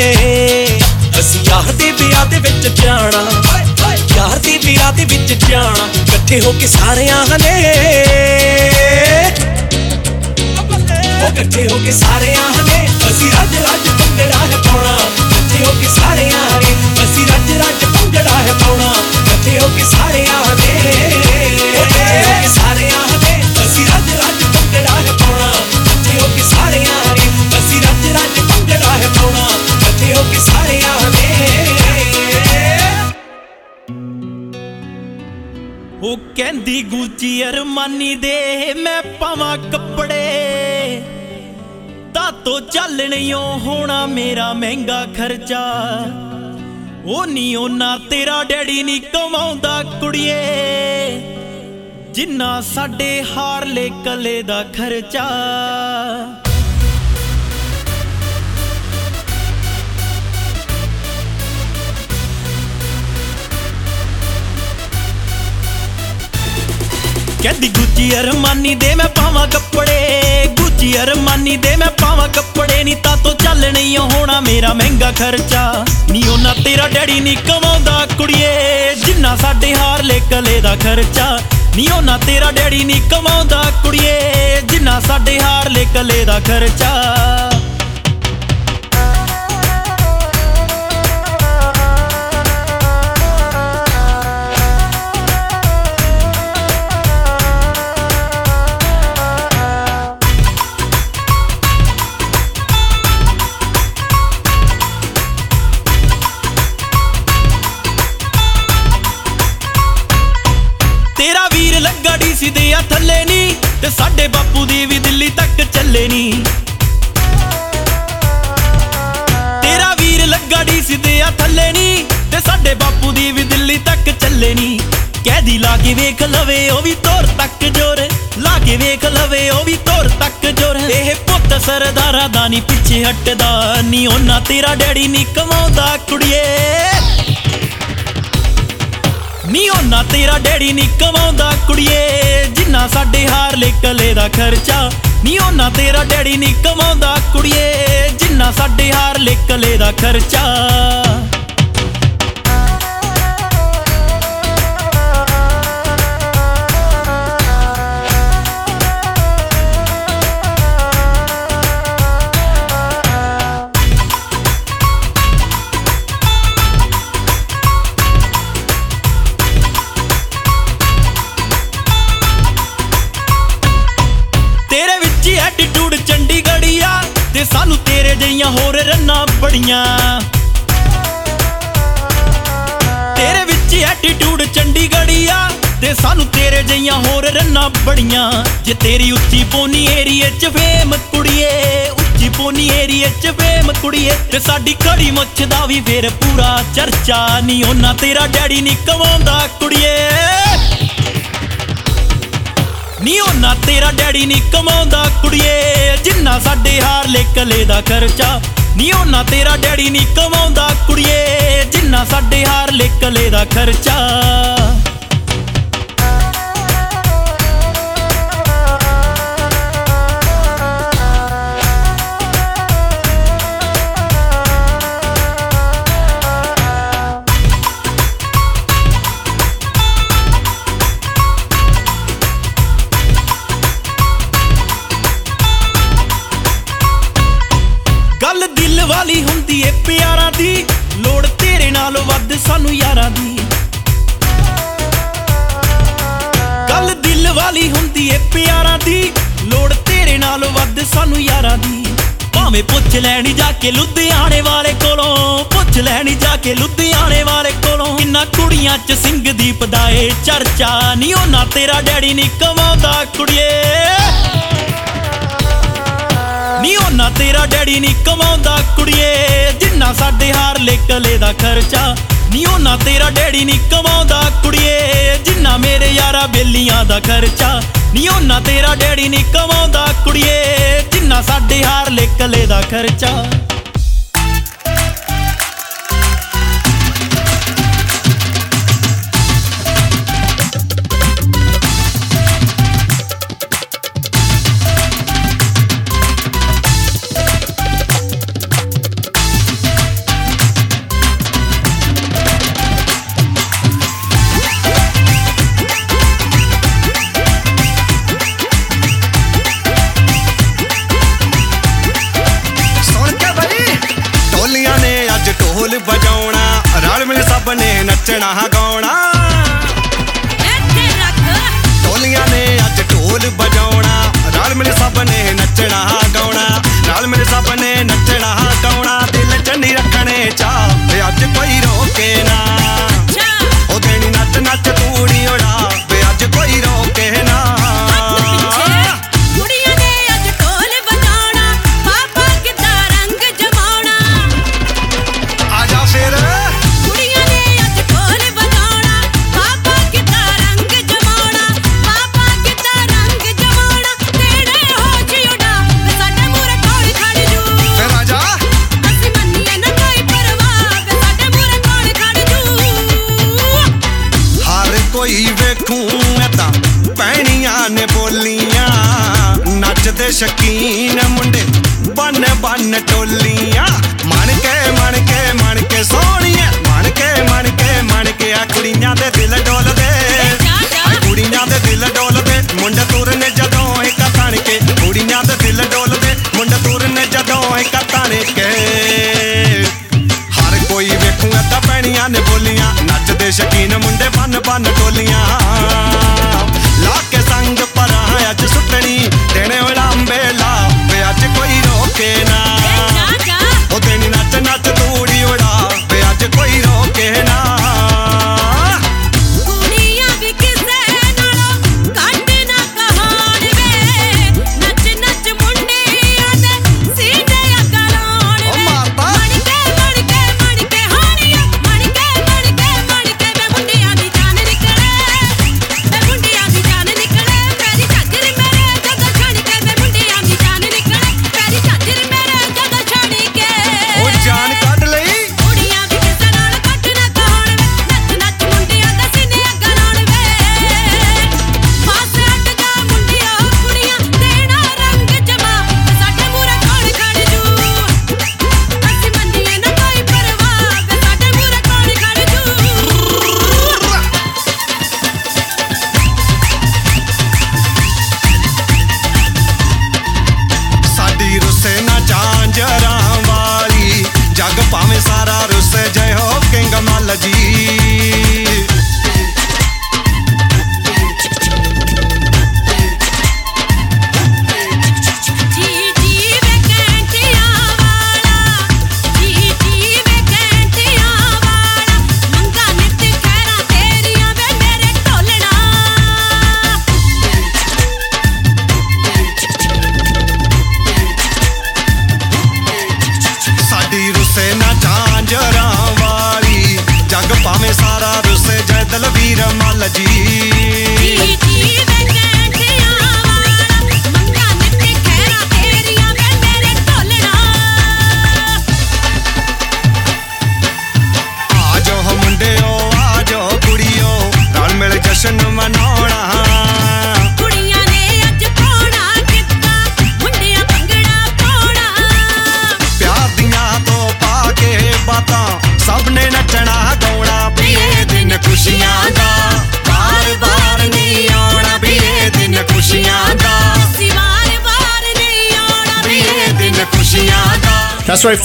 [1.19, 3.23] ਅਸੀਂ ਯਾਰ ਦੇ ਵਿਆਹ ਦੇ ਵਿੱਚ ਜਾਣਾ।
[4.17, 7.55] ਯਾਰ ਦੇ ਵਿਆਹ ਦੇ ਵਿੱਚ ਜਾਣਾ। ਇਕੱਠੇ ਹੋ ਕੇ ਸਾਰਿਆਂ ਨੇ।
[10.61, 13.86] ਉਹ ਇਕੱਠੇ ਹੋ ਕੇ ਸਾਰਿਆਂ ਨੇ। ਅਸੀਂ ਰੱਜ ਰੱਜ ਭੰਗੜਾ ਹੈ ਪਾਉਣਾ
[15.57, 20.55] ਇਕੱਠੇ ਹੋ ਕੇ ਸਾਰਿਆਂ ਨੇ। ਅਸੀਂ ਰੱਜ ਰੱਜ ਭੰਗੜਾ ਹੈ ਪਾਉਣਾ। ਇਕੱਠੇ ਹੋ ਕੇ ਸਾਰਿਆਂ
[20.55, 25.51] ਨੇ। ਉਹ ਇਕੱਠੇ ਹੋ ਕੇ ਸਾਰਿਆਂ ਨੇ। ਅਸੀਂ ਰੱਜ ਰੱਜ ਭੰਗੜਾ ਹੈ ਪਾਉਣਾ।
[25.81, 27.23] ਇਕੱਠੇ ਹੋ ਕੇ ਸਾਰਿਆਂ ਨੇ।
[27.59, 31.25] ਅਸੀਂ ਰੱਜ ਰੱਜ ਭੰਗੜਾ ਹੈ ਪਾਉਣਾ। ਇਕੱਠੇ ਹੋ ਕੇ ਸਾਰਿਆਂ ਨੇ।
[36.01, 41.01] ਉਹ ਕਹਿੰਦੀ ਗੁੱਚੀ ਅਰਮਾਨੀ ਦੇ, ਮੈਂ ਪਾਵਾਂ ਕੱਪੜੇ।
[42.47, 45.63] ਤਾਤੋਂ ਚੱਲਣਿਓ ਹੋਣਾ ਮੇਰਾ ਮਹਿੰਗਾ ਖਰਚਾ।
[47.05, 50.37] ਉਹ ਨਹੀਂ ਉਹਨਾਂ ਤੇਰਾ ਡੈਡੀ ਨਹੀਂ ਕਮਾਉਂਦਾ ਕੁੜੀਏ।
[52.13, 55.27] ਜਿੰਨਾ ਸਾਡੇ ਹਾਰਲੇ ਕਲੇ ਦਾ ਖਰਚਾ।
[67.43, 69.06] ਕਹਿੰਦੀ ਗੁੱਚੀ ਅਰਮਾਨੀ ਦੇ ਮੈਂ
[69.37, 74.73] ਪਾਵਾਂ ਕੱਪੜੇ। ਗੁੱਚੀ ਅਰਮਾਨੀ ਦੇ ਮੈਂ ਪਾਵਾਂ ਕੱਪੜੇ। ਨਹੀਂ ਤਾਂ ਤੋ ਚੱਲ ਨਹੀਂ ਹੋਣਾ ਮੇਰਾ
[74.73, 80.75] ਮਹਿੰਗਾ ਖਰਚਾ। ਨੀ ਉਹਨਾਂ ਤੇਰਾ ਡੈਡੀ ਨਹੀਂ ਕਮਾਉਂਦਾ ਕੁੜੀਏ। ਜਿੰਨਾ ਸਾਡੇ ਹਾਰ ਲੈ ਕਲੇ ਦਾ
[80.75, 81.39] ਖਰਚਾ।
[81.75, 86.91] ਨੀ ਉਹਨਾਂ ਤੇਰਾ ਡੈਡੀ ਨਹੀਂ ਕਮਾਉਂਦਾ ਕੁੜੀਏ। ਜਿੰਨਾ ਸਾਡੇ ਹਾਰ ਲੈ ਕਲੇ ਦਾ ਖਰਚਾ।
[125.87, 127.99] ਕੇ ਵੇਖ ਲਵੇ, ਉਹ ਵੀ ਤੋਰ ਤੱਕ ਜੋਰ।
[128.37, 133.03] ਲਾ ਕੇ ਵੇਖ ਲਵੇ, ਉਹ ਵੀ ਤੋਰ ਤੱਕ ਜੋਰ। ਇਹ ਪੁੱਤ ਸਰਦਾਰਾਂ ਦਾ ਨੀ ਪਿੱਛੇ
[133.03, 136.43] ਹਟਦਾ, ਨੀ ਉਹਨਾਂ ਤੇਰਾ ਡੈਡੀ ਨੀ ਕਮਾਉਂਦਾ ਕੁੜੀਏ।
[139.45, 144.91] ਨੀ ਉਹਨਾਂ ਤੇਰਾ ਡੈਡੀ ਨਹੀਂ ਕਮਾਉਂਦਾ ਕੁੜੀਏ। ਜਿੰਨਾ ਸਾਡੇ ਹਾਰ ਲੈ ਕਲੇ ਦਾ ਖਰਚਾ,
[145.23, 147.73] ਨੀ ਉਹਨਾਂ ਤੇਰਾ ਡੈਡੀ ਨਹੀਂ ਕਮਾਉਂਦਾ ਕੁੜੀਏ।
[148.19, 150.45] ਜਿੰਨਾ ਸਾਡੇ ਹਾਰ ਲੈ ਕਲੇ ਦਾ ਖਰਚਾ।
[179.07, 180.21] ਹੋਰ ਰੰਨਾਂ ਬੜੀਆਂ।
[183.15, 185.37] ਤੇਰੇ ਵਿੱਚ ਹੀ ਐਟੀਟਿਊਡ ਚੰਡੀਗੜ੍ਹੀ ਆ
[185.81, 188.31] ਤੇ ਸਾਨੂੰ ਤੇਰੇ ਜਿਹੀਆਂ ਹੋਰ ਰੰਨਾਂ ਬੜੀਆਂ।
[188.65, 191.51] ਜੇ ਤੇਰੀ ਉੱਚੀ ਪੋਨੀ ਏਰੀਏ 'ਚ ਫੇਮ ਕੁੜੀਏ,
[191.89, 197.39] ਉੱਚੀ ਪੋਨੀ ਏਰੀਏ 'ਚ ਫੇਮ ਕੁੜੀਏ, ਤੇ ਸਾਡੀ ਕੜੀ ਮੁੱਛ ਦਾ ਵੀ ਫੇਰ ਪੂਰਾ ਚਰਚਾ
[197.39, 199.95] ਨਹੀਂ ਉਹਨਾਂ ਤੇਰਾ ਡੈਡੀ ਨਹੀਂ ਕਮਾਉਂਦਾ ਕੁੜੀਏ।
[203.01, 208.39] ਨੀ ਉਹਨਾਂ ਤੇਰਾ ਡੈਡੀ ਨਹੀਂ ਕਮਾਉਂਦਾ ਕੁੜੀਏ। ਜਿੰਨਾ ਸਾਡੇ ਹਾਰ ਲੈ ਕਲੇ ਦਾ ਖਰਚਾ
[208.77, 213.97] ਨੀ ਉਹਨਾਂ ਤੇਰਾ ਡੈਡੀ ਨਹੀਂ ਕਮਾਉਂਦਾ ਕੁੜੀਏ ਜਿੰਨਾ ਸਾਡੇ ਹਾਰ ਲੈ ਕਲੇ ਦਾ ਖਰਚਾ।
[252.57, 257.97] ਭਾਵੇਂ ਪੁੱਛ ਲੈਣੀ ਜਾ ਕੇ ਲੁਧਿਆਣੇ ਵਾਲੇ ਕੋਲੋਂ, ਪੁੱਛ ਲੈਣੀ ਜਾ ਕੇ ਲੁਧਿਆਣੇ ਵਾਲੇ ਕੋਲੋਂ।
[257.97, 263.03] ਕਿੰਨਾ ਕੁੜੀਆਂ 'ਚ ਸਿੰਘ ਦੀਪ ਦਾ ਏ ਚਰਚਾ ਨਹੀਂ ਉਹ ਨਾ ਤੇਰਾ ਡੈਡੀ ਨਹੀਂ ਕਮਾਉਂਦਾ
[263.17, 263.49] ਕੁੜੀਏ।
[266.61, 269.13] ਨਹੀਂ ਉਹ ਨਾ ਤੇਰਾ ਡੈਡੀ ਨਹੀਂ ਕਮਾਉਂਦਾ ਕੁੜੀਏ।
[269.59, 271.95] ਜਿੰਨਾ ਸਾਡੇ ਹਾਰ ਲੈ ਕਲੇ ਦਾ ਖਰਚਾ,
[272.33, 277.59] ਨੀ ਉਹ ਨਾ ਤੇਰਾ ਡੈਡੀ ਨਹੀਂ ਕਮਾਉਂਦਾ ਕੁੜੀਏ। ਜਿੰਨਾ ਮੇਰੇ ਯਾਰਾ ਬੇਲੀਆਂ ਦਾ ਖਰਚਾ
[277.93, 283.11] ਨੀ ਉਹਨਾਂ ਤੇਰਾ ਡੈਡੀ ਨਹੀਂ ਕਮਾਉਂਦਾ ਕੁੜੀਏ ਜਿੰਨਾ ਸਾਡੇ ਹਾਰ ਲੈ ਕਲੇ ਦਾ ਖਰਚਾ।
[318.07, 318.91] ਨੱਚਣਾ ਹਾਂ ਗਾਉਣਾ।
[320.31, 321.39] ਇੱਥੇ ਰੱਖ।
[321.83, 327.51] ਢੋਲੀਆਂ ਨੇ ਅੱਜ ਢੋਲ ਵਜਾਉਣਾ। ਨਾਲ ਮਿਲ ਸਭ ਨੇ ਨੱਚਣਾ ਹਾਂ ਗਾਉਣਾ। ਨਾਲ ਮਿਲ ਸਭ
[327.59, 331.76] ਨੇ ਨੱਚਣਾ ਹਾਂ ਗਾਉਣਾ। ਦਿਲ ਚੰਨੀ ਰੱਖਣੇ ਚਾਹ ਤੇ ਅੱਜ ਕੋਈ ਰੋ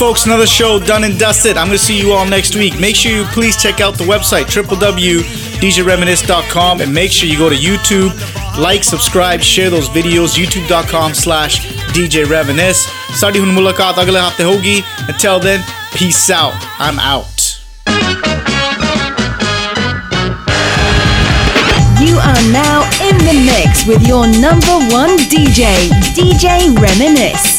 [0.03, 0.27] folks.
[0.27, 1.57] Another show done and dusted.
[1.57, 2.81] I'm going to see you all next week.
[2.81, 7.55] Make sure you please check out the website, www.djreminisce.com, and make sure you go to
[7.55, 8.11] YouTube,
[8.59, 11.65] like, subscribe, share those videos, youtube.com slash
[11.95, 12.89] DJ Reminisce.
[13.15, 14.83] Sadi hun mulakat agle hafte hogi.
[15.07, 15.63] Until then,
[15.95, 16.53] peace out.
[16.81, 17.61] I'm out.
[22.03, 27.52] You are now in the mix with your number one DJ, DJ Reminisce.